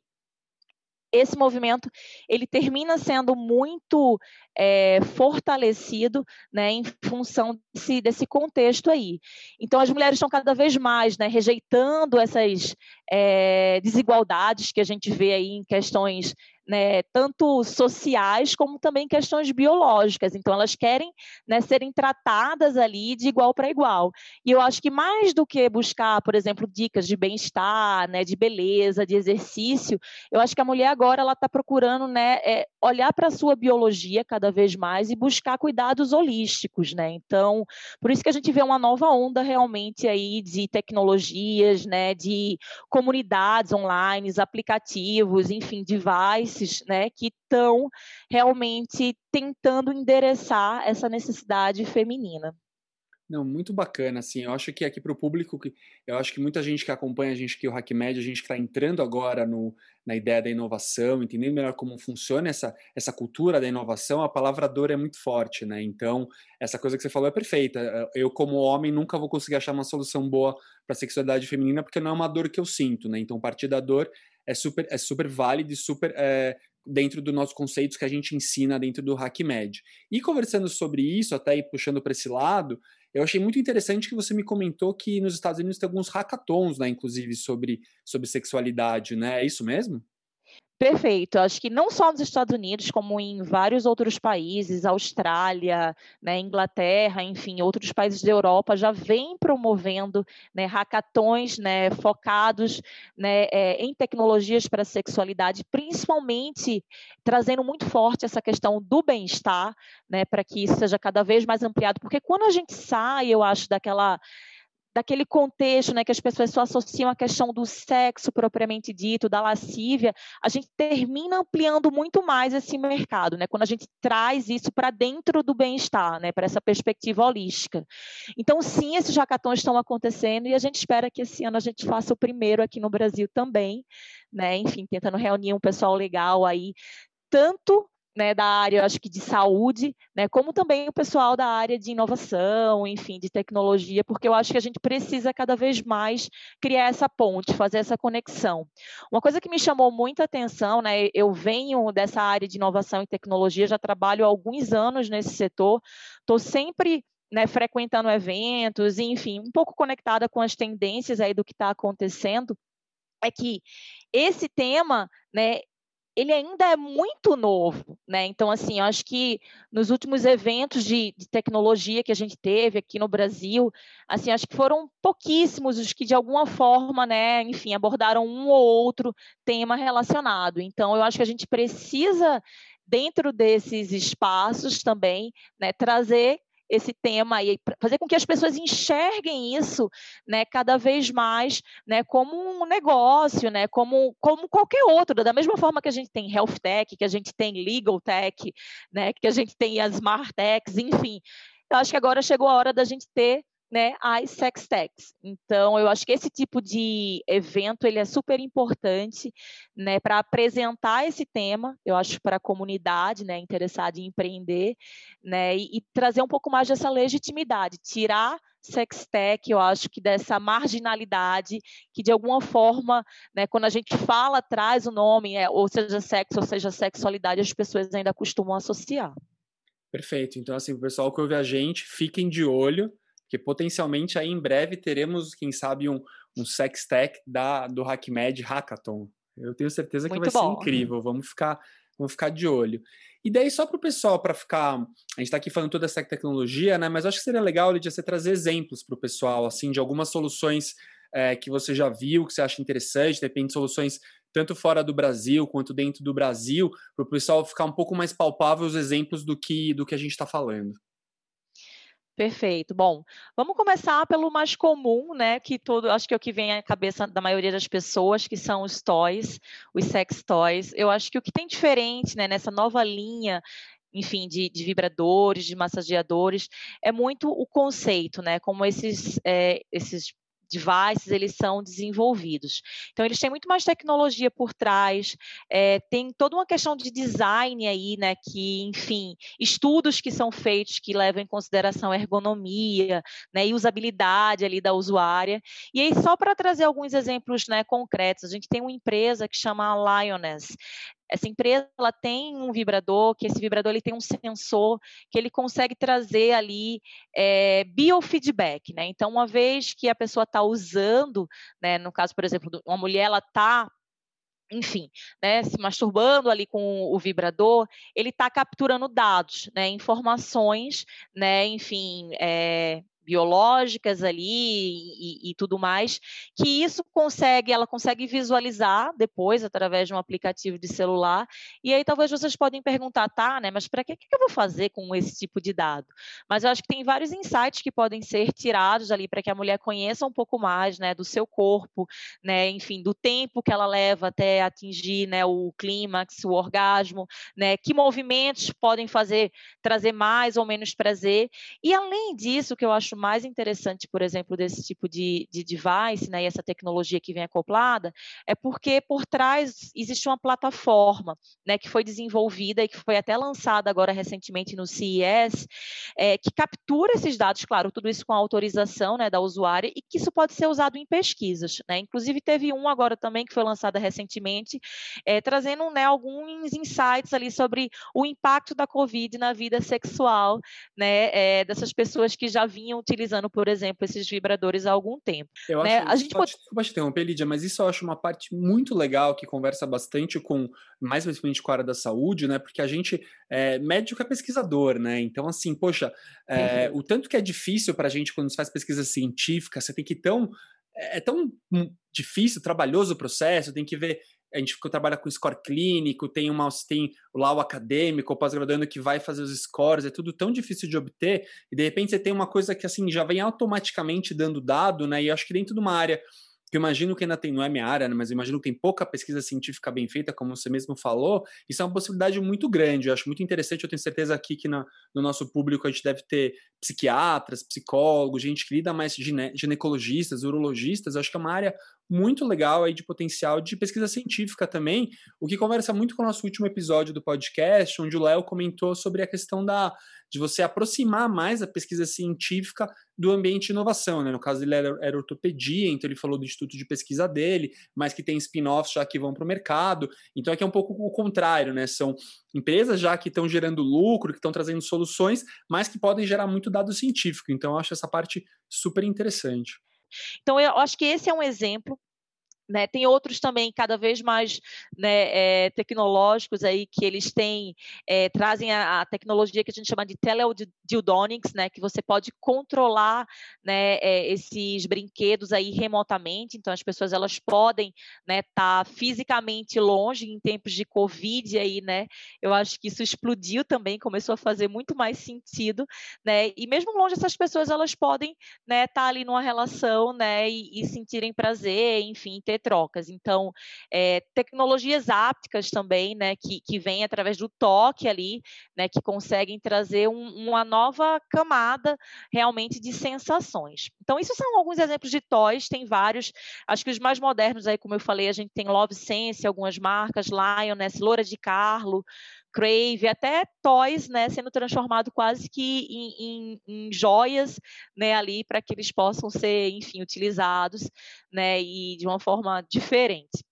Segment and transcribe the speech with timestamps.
[1.16, 1.90] esse movimento
[2.28, 4.18] ele termina sendo muito
[4.56, 9.20] é, fortalecido né, em função desse, desse, contexto aí.
[9.60, 12.74] Então, as mulheres estão cada vez mais né, rejeitando essas
[13.10, 16.34] é, desigualdades que a gente vê aí em questões
[16.66, 20.34] né, tanto sociais como também questões biológicas.
[20.34, 21.12] Então, elas querem
[21.46, 24.10] né, serem tratadas ali de igual para igual.
[24.44, 28.36] E eu acho que mais do que buscar, por exemplo, dicas de bem-estar, né, de
[28.36, 29.98] beleza, de exercício,
[30.30, 33.54] eu acho que a mulher agora ela está procurando né, é, olhar para a sua
[33.54, 36.94] biologia cada vez mais e buscar cuidados holísticos.
[36.94, 37.10] Né?
[37.10, 37.64] Então,
[38.00, 42.58] por isso que a gente vê uma nova onda realmente aí de tecnologias, né, de
[42.88, 46.55] comunidades online, aplicativos, enfim, devices
[46.88, 47.88] né, que estão
[48.30, 52.54] realmente tentando endereçar essa necessidade feminina.
[53.28, 55.58] Não, muito bacana, assim, eu acho que aqui para o público,
[56.06, 58.56] eu acho que muita gente que acompanha a gente aqui, o HackMed, a gente está
[58.56, 59.74] entrando agora no,
[60.06, 64.68] na ideia da inovação, entendendo melhor como funciona essa, essa cultura da inovação, a palavra
[64.68, 65.82] dor é muito forte, né?
[65.82, 66.28] Então,
[66.60, 68.08] essa coisa que você falou é perfeita.
[68.14, 70.54] Eu, como homem, nunca vou conseguir achar uma solução boa
[70.86, 73.18] para a sexualidade feminina, porque não é uma dor que eu sinto, né?
[73.18, 74.08] Então, partir da dor
[74.46, 78.36] é super, é super válido e super é, dentro dos nossos conceitos que a gente
[78.36, 79.82] ensina dentro do HackMed.
[80.10, 82.80] E conversando sobre isso, até puxando para esse lado,
[83.12, 86.78] eu achei muito interessante que você me comentou que nos Estados Unidos tem alguns hackathons,
[86.78, 89.40] né, inclusive sobre, sobre sexualidade, né?
[89.40, 90.04] É isso mesmo?
[90.78, 91.38] Perfeito.
[91.38, 97.22] Acho que não só nos Estados Unidos, como em vários outros países, Austrália, né, Inglaterra,
[97.22, 100.22] enfim, outros países da Europa já vêm promovendo
[100.54, 102.82] né, hackathons né, focados
[103.16, 106.84] né, é, em tecnologias para a sexualidade, principalmente
[107.24, 109.74] trazendo muito forte essa questão do bem-estar,
[110.10, 113.42] né, para que isso seja cada vez mais ampliado, porque quando a gente sai, eu
[113.42, 114.20] acho, daquela
[114.96, 119.42] daquele contexto né, que as pessoas só associam a questão do sexo propriamente dito, da
[119.42, 124.72] lascívia, a gente termina ampliando muito mais esse mercado, né, quando a gente traz isso
[124.72, 127.86] para dentro do bem-estar, né, para essa perspectiva holística.
[128.38, 131.84] Então, sim, esses hackathons estão acontecendo e a gente espera que esse ano a gente
[131.84, 133.84] faça o primeiro aqui no Brasil também,
[134.32, 136.72] né, enfim, tentando reunir um pessoal legal aí,
[137.28, 137.86] tanto
[138.16, 141.90] né, da área, acho que de saúde, né, como também o pessoal da área de
[141.90, 146.30] inovação, enfim, de tecnologia, porque eu acho que a gente precisa cada vez mais
[146.60, 148.66] criar essa ponte, fazer essa conexão.
[149.12, 153.06] Uma coisa que me chamou muita atenção, né, eu venho dessa área de inovação e
[153.06, 155.82] tecnologia, já trabalho há alguns anos nesse setor,
[156.20, 161.52] estou sempre né, frequentando eventos, enfim, um pouco conectada com as tendências aí do que
[161.52, 162.56] está acontecendo,
[163.22, 163.60] é que
[164.12, 165.60] esse tema, né,
[166.16, 168.24] ele ainda é muito novo, né?
[168.24, 169.38] Então, assim, eu acho que
[169.70, 173.70] nos últimos eventos de, de, tecnologia que a gente teve aqui no Brasil,
[174.08, 178.64] assim, acho que foram pouquíssimos os que de alguma forma, né, enfim, abordaram um ou
[178.64, 180.58] outro tema relacionado.
[180.58, 182.42] Então, eu acho que a gente precisa
[182.86, 189.56] dentro desses espaços também, né, trazer esse tema e fazer com que as pessoas enxerguem
[189.56, 189.88] isso,
[190.26, 195.56] né, cada vez mais, né, como um negócio, né, como, como qualquer outro, da mesma
[195.56, 198.52] forma que a gente tem health tech, que a gente tem legal tech,
[198.92, 201.20] né, que a gente tem as smart techs, enfim.
[201.70, 205.14] Eu acho que agora chegou a hora da gente ter né, as sex techs.
[205.22, 209.32] Então, eu acho que esse tipo de evento ele é super importante,
[209.76, 214.76] né, para apresentar esse tema, eu acho para a comunidade, né, interessada em empreender,
[215.22, 220.00] né, e, e, trazer um pouco mais dessa legitimidade, tirar sex tech, eu acho que
[220.00, 221.58] dessa marginalidade
[221.92, 223.04] que de alguma forma,
[223.34, 227.40] né, quando a gente fala traz o nome, é, ou seja sexo, ou seja sexualidade,
[227.40, 229.14] as pessoas ainda costumam associar.
[229.92, 230.38] Perfeito.
[230.38, 232.92] Então, assim, o pessoal que ouve a gente, fiquem de olho
[233.26, 236.00] porque potencialmente aí em breve teremos, quem sabe, um,
[236.38, 239.08] um sex tech da, do HackMed Hackathon.
[239.36, 240.54] Eu tenho certeza que vai bom.
[240.54, 241.02] ser incrível.
[241.02, 241.58] Vamos ficar,
[241.98, 242.80] vamos ficar de olho.
[243.24, 244.74] E daí, só para o pessoal, para ficar.
[244.76, 246.88] A gente está aqui falando toda essa tecnologia, né?
[246.88, 250.10] Mas acho que seria legal, Lidia, você trazer exemplos para o pessoal, assim, de algumas
[250.10, 250.74] soluções
[251.12, 253.98] é, que você já viu, que você acha interessante, de repente soluções
[254.32, 258.12] tanto fora do Brasil quanto dentro do Brasil, para o pessoal ficar um pouco mais
[258.12, 260.72] palpável os exemplos do que, do que a gente está falando.
[262.16, 262.74] Perfeito.
[262.74, 263.04] Bom,
[263.36, 265.38] vamos começar pelo mais comum, né?
[265.38, 268.38] Que todo, acho que é o que vem à cabeça da maioria das pessoas, que
[268.38, 269.38] são os toys,
[269.74, 270.72] os sex toys.
[270.74, 273.42] Eu acho que o que tem diferente, né, nessa nova linha
[273.92, 276.48] enfim, de, de, vibradores, de massageadores,
[276.82, 278.38] é muito o conceito, né?
[278.38, 280.12] Como esses, é, esses
[280.50, 282.62] devices eles são desenvolvidos.
[282.92, 285.16] Então eles têm muito mais tecnologia por trás,
[285.50, 288.14] é, tem toda uma questão de design aí, né?
[288.14, 293.46] Que, enfim, estudos que são feitos que levam em consideração ergonomia, né?
[293.46, 295.40] E usabilidade ali da usuária.
[295.72, 297.64] E aí só para trazer alguns exemplos, né?
[297.64, 300.56] Concretos, a gente tem uma empresa que chama Lioness.
[301.10, 304.78] Essa empresa ela tem um vibrador, que esse vibrador ele tem um sensor
[305.10, 306.80] que ele consegue trazer ali
[307.14, 308.86] é, biofeedback, né?
[308.86, 311.28] Então, uma vez que a pessoa está usando,
[311.62, 313.70] né, no caso, por exemplo, uma mulher ela está
[314.50, 314.88] enfim,
[315.20, 320.84] né, se masturbando ali com o vibrador, ele está capturando dados, né, informações,
[321.14, 326.00] né, enfim, é, biológicas ali e, e, tudo mais,
[326.34, 331.26] que isso consegue, ela consegue visualizar depois através de um aplicativo de celular.
[331.62, 333.50] E aí talvez vocês podem perguntar, tá, né?
[333.52, 335.86] Mas para que, que eu vou fazer com esse tipo de dado?
[336.28, 339.34] Mas eu acho que tem vários insights que podem ser tirados ali para que a
[339.34, 341.86] mulher conheça um pouco mais, né, do seu corpo,
[342.24, 347.56] né, enfim, do tempo que ela leva até atingir, né, o clímax, o orgasmo, né,
[347.56, 349.30] que movimentos podem fazer
[349.62, 351.30] trazer mais ou menos prazer.
[351.62, 355.44] E além disso, que eu acho acho mais interessante, por exemplo, desse tipo de, de
[355.44, 357.92] device, né, e essa tecnologia que vem acoplada,
[358.26, 363.16] é porque por trás existe uma plataforma, né, que foi desenvolvida e que foi até
[363.16, 365.46] lançada agora recentemente no CES,
[365.96, 369.98] é, que captura esses dados, claro, tudo isso com autorização, né, da usuária e que
[369.98, 371.78] isso pode ser usado em pesquisas, né.
[371.78, 374.58] Inclusive teve um agora também que foi lançada recentemente,
[375.04, 380.40] é, trazendo, né, alguns insights ali sobre o impacto da COVID na vida sexual,
[380.76, 385.30] né, é, dessas pessoas que já vinham utilizando, por exemplo, esses vibradores há algum tempo.
[385.48, 385.78] Eu né?
[385.78, 386.32] acho, a gente pode...
[386.32, 390.20] Desculpa te interromper, Lídia, mas isso eu acho uma parte muito legal que conversa bastante
[390.20, 390.48] com,
[390.80, 394.78] mais principalmente com a área da saúde, né, porque a gente, é, médico é pesquisador,
[394.78, 395.92] né, então assim, poxa,
[396.28, 396.78] é, uhum.
[396.78, 399.84] o tanto que é difícil para a gente quando se faz pesquisa científica, você tem
[399.84, 400.30] que tão
[400.76, 401.32] é, é tão
[401.92, 403.98] difícil, trabalhoso o processo, tem que ver
[404.34, 408.80] a gente trabalha com score clínico, tem, uma, tem lá o acadêmico, o pós-graduando que
[408.80, 412.12] vai fazer os scores, é tudo tão difícil de obter, e de repente você tem
[412.12, 415.02] uma coisa que assim já vem automaticamente dando dado, né?
[415.02, 416.00] E acho que dentro de uma área
[416.50, 418.48] que eu imagino que ainda tem, não é minha área, né, mas eu imagino que
[418.48, 422.48] tem pouca pesquisa científica bem feita, como você mesmo falou, isso é uma possibilidade muito
[422.48, 422.88] grande.
[422.88, 424.64] Eu acho muito interessante, eu tenho certeza aqui que na,
[424.94, 430.22] no nosso público a gente deve ter psiquiatras, psicólogos, gente que lida mais gine, ginecologistas,
[430.22, 431.54] urologistas, eu acho que é uma área
[431.88, 434.88] muito legal aí de potencial de pesquisa científica também,
[435.20, 438.74] o que conversa muito com o nosso último episódio do podcast, onde o Léo comentou
[438.74, 439.72] sobre a questão da
[440.10, 442.66] de você aproximar mais a pesquisa científica
[442.96, 444.10] do ambiente de inovação, né?
[444.10, 447.92] No caso dele era, era ortopedia, então ele falou do instituto de pesquisa dele, mas
[447.92, 449.88] que tem spin-offs já que vão para o mercado.
[450.16, 451.66] Então aqui é um pouco o contrário, né?
[451.66, 451.94] São
[452.34, 456.50] empresas já que estão gerando lucro, que estão trazendo soluções, mas que podem gerar muito
[456.50, 457.32] dado científico.
[457.32, 459.54] Então eu acho essa parte super interessante.
[460.22, 461.78] Então, eu acho que esse é um exemplo
[462.48, 464.40] né, tem outros também cada vez mais
[464.76, 467.54] né, é, tecnológicos aí que eles têm
[467.86, 472.12] é, trazem a, a, tecnologia que a gente chama de teledildonics, né, que você pode
[472.20, 473.06] controlar
[473.44, 476.36] né, é, esses brinquedos aí remotamente.
[476.36, 481.60] Então as pessoas elas podem estar né, tá fisicamente longe em tempos de covid aí,
[481.60, 481.86] né?
[482.20, 485.66] Eu acho que isso explodiu também, começou a fazer muito mais sentido,
[486.04, 486.32] né?
[486.36, 490.60] E mesmo longe essas pessoas elas podem estar né, tá ali numa relação, né, e,
[490.60, 492.88] e sentirem prazer, enfim, ter trocas.
[492.88, 493.32] Então,
[493.72, 498.22] é, tecnologias ápticas também, né, que, que vêm através do toque ali,
[498.56, 501.76] né, que conseguem trazer um, uma nova camada
[502.12, 503.70] realmente de sensações.
[503.82, 506.12] Então, isso são alguns exemplos de toys, tem vários.
[506.46, 509.58] Acho que os mais modernos aí, como eu falei, a gente tem Love Sense, algumas
[509.58, 511.84] marcas, Lioness, Loura de Carlo,
[512.36, 517.40] Crave, até toys, né, sendo transformado quase que em, em, em joias,
[517.74, 520.68] né, ali para que eles possam ser, enfim, utilizados,
[521.10, 523.24] né, e de uma forma diferente.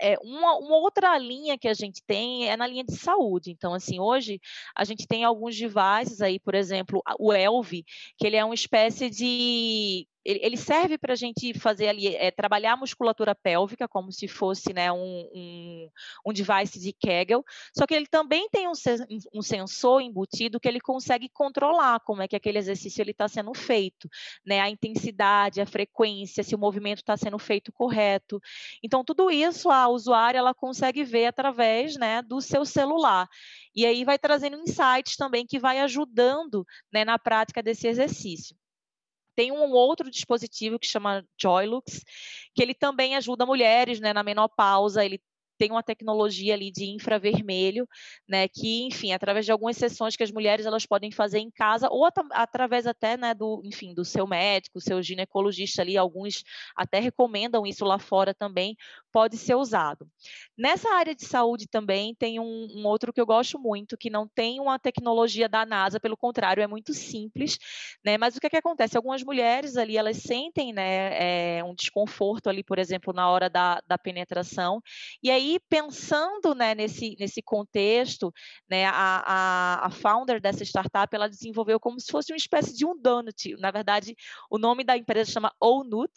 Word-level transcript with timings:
É, 0.00 0.16
uma, 0.22 0.56
uma, 0.56 0.78
outra 0.78 1.18
linha 1.18 1.58
que 1.58 1.68
a 1.68 1.74
gente 1.74 2.02
tem 2.06 2.48
é 2.48 2.56
na 2.56 2.66
linha 2.66 2.82
de 2.82 2.96
saúde. 2.96 3.50
Então, 3.50 3.74
assim, 3.74 4.00
hoje 4.00 4.40
a 4.74 4.82
gente 4.84 5.06
tem 5.06 5.22
alguns 5.22 5.54
devices 5.54 6.22
aí, 6.22 6.40
por 6.40 6.54
exemplo, 6.54 7.02
o 7.18 7.34
Elvi, 7.34 7.84
que 8.16 8.26
ele 8.26 8.36
é 8.36 8.42
uma 8.42 8.54
espécie 8.54 9.10
de 9.10 10.08
ele, 10.24 10.56
serve 10.56 10.98
para 10.98 11.12
a 11.12 11.16
gente 11.16 11.58
fazer 11.58 11.88
ali, 11.88 12.14
é, 12.14 12.30
trabalhar 12.30 12.74
a 12.74 12.76
musculatura 12.76 13.34
pélvica, 13.34 13.88
como 13.88 14.12
se 14.12 14.28
fosse 14.28 14.72
né, 14.72 14.92
um, 14.92 15.28
um, 15.34 15.88
um, 16.26 16.32
device 16.32 16.78
de 16.78 16.92
Kegel, 16.92 17.44
só 17.76 17.86
que 17.86 17.94
ele 17.94 18.06
também 18.06 18.48
tem 18.50 18.68
um, 18.68 18.72
um, 19.34 19.42
sensor 19.42 20.02
embutido 20.02 20.60
que 20.60 20.68
ele 20.68 20.80
consegue 20.80 21.28
controlar 21.28 22.00
como 22.00 22.22
é 22.22 22.28
que 22.28 22.36
aquele 22.36 22.58
exercício 22.58 23.02
está 23.08 23.28
sendo 23.28 23.54
feito, 23.54 24.08
né, 24.44 24.60
a 24.60 24.68
intensidade, 24.68 25.60
a 25.60 25.66
frequência, 25.66 26.42
se 26.42 26.54
o 26.54 26.58
movimento 26.58 26.98
está 26.98 27.16
sendo 27.16 27.38
feito 27.38 27.72
correto. 27.72 28.40
Então, 28.82 29.04
tudo 29.04 29.30
isso 29.30 29.70
a 29.70 29.88
usuária 29.88 30.38
ela 30.38 30.54
consegue 30.54 31.02
ver 31.02 31.26
através 31.26 31.96
né, 31.96 32.22
do 32.22 32.40
seu 32.40 32.64
celular. 32.64 33.28
E 33.74 33.86
aí 33.86 34.04
vai 34.04 34.18
trazendo 34.18 34.58
insights 34.58 35.16
também 35.16 35.46
que 35.46 35.58
vai 35.58 35.80
ajudando 35.80 36.66
né, 36.92 37.04
na 37.04 37.18
prática 37.18 37.62
desse 37.62 37.86
exercício. 37.86 38.59
Tem 39.34 39.52
um 39.52 39.70
outro 39.72 40.10
dispositivo 40.10 40.78
que 40.78 40.86
chama 40.86 41.24
Joylux, 41.40 42.02
que 42.54 42.62
ele 42.62 42.74
também 42.74 43.16
ajuda 43.16 43.46
mulheres 43.46 44.00
né, 44.00 44.12
na 44.12 44.22
menopausa, 44.22 45.04
ele 45.04 45.20
tem 45.60 45.70
uma 45.70 45.82
tecnologia 45.82 46.54
ali 46.54 46.72
de 46.72 46.86
infravermelho, 46.86 47.86
né, 48.26 48.48
que, 48.48 48.86
enfim, 48.86 49.12
através 49.12 49.44
de 49.44 49.52
algumas 49.52 49.76
sessões 49.76 50.16
que 50.16 50.22
as 50.22 50.30
mulheres 50.30 50.64
elas 50.64 50.86
podem 50.86 51.12
fazer 51.12 51.38
em 51.38 51.50
casa 51.50 51.86
ou 51.90 52.06
at 52.06 52.14
através 52.32 52.86
até, 52.86 53.14
né, 53.18 53.34
do, 53.34 53.60
enfim, 53.62 53.92
do 53.92 54.02
seu 54.02 54.26
médico, 54.26 54.80
seu 54.80 55.02
ginecologista 55.02 55.82
ali, 55.82 55.98
alguns 55.98 56.42
até 56.74 56.98
recomendam 56.98 57.66
isso 57.66 57.84
lá 57.84 57.98
fora 57.98 58.32
também, 58.32 58.74
pode 59.12 59.36
ser 59.36 59.54
usado. 59.54 60.08
Nessa 60.56 60.92
área 60.94 61.14
de 61.14 61.24
saúde 61.24 61.66
também 61.68 62.14
tem 62.14 62.38
um, 62.40 62.68
um 62.74 62.86
outro 62.86 63.12
que 63.12 63.20
eu 63.20 63.26
gosto 63.26 63.58
muito, 63.58 63.96
que 63.96 64.10
não 64.10 64.28
tem 64.28 64.60
uma 64.60 64.78
tecnologia 64.78 65.48
da 65.48 65.64
NASA, 65.66 66.00
pelo 66.00 66.16
contrário, 66.16 66.62
é 66.62 66.66
muito 66.66 66.92
simples, 66.92 67.58
né, 68.04 68.16
mas 68.18 68.36
o 68.36 68.40
que, 68.40 68.46
é 68.46 68.50
que 68.50 68.56
acontece? 68.56 68.96
Algumas 68.96 69.22
mulheres 69.22 69.76
ali, 69.76 69.96
elas 69.96 70.18
sentem, 70.18 70.72
né, 70.72 71.58
é, 71.58 71.64
um 71.64 71.74
desconforto 71.74 72.48
ali, 72.48 72.62
por 72.62 72.78
exemplo, 72.78 73.12
na 73.12 73.28
hora 73.30 73.48
da, 73.48 73.82
da 73.86 73.98
penetração, 73.98 74.82
e 75.22 75.30
aí 75.30 75.58
pensando 75.68 76.54
né, 76.54 76.74
nesse, 76.74 77.16
nesse 77.18 77.42
contexto, 77.42 78.32
né, 78.68 78.86
a, 78.86 79.22
a, 79.26 79.86
a 79.86 79.90
founder 79.90 80.40
dessa 80.40 80.64
startup, 80.64 81.14
ela 81.14 81.28
desenvolveu 81.28 81.80
como 81.80 81.98
se 82.00 82.10
fosse 82.10 82.32
uma 82.32 82.36
espécie 82.36 82.74
de 82.76 82.84
um 82.84 82.96
donut. 82.96 83.56
Na 83.58 83.70
verdade, 83.70 84.14
o 84.50 84.58
nome 84.58 84.84
da 84.84 84.96
empresa 84.96 85.30
chama 85.30 85.52
Onut, 85.60 86.12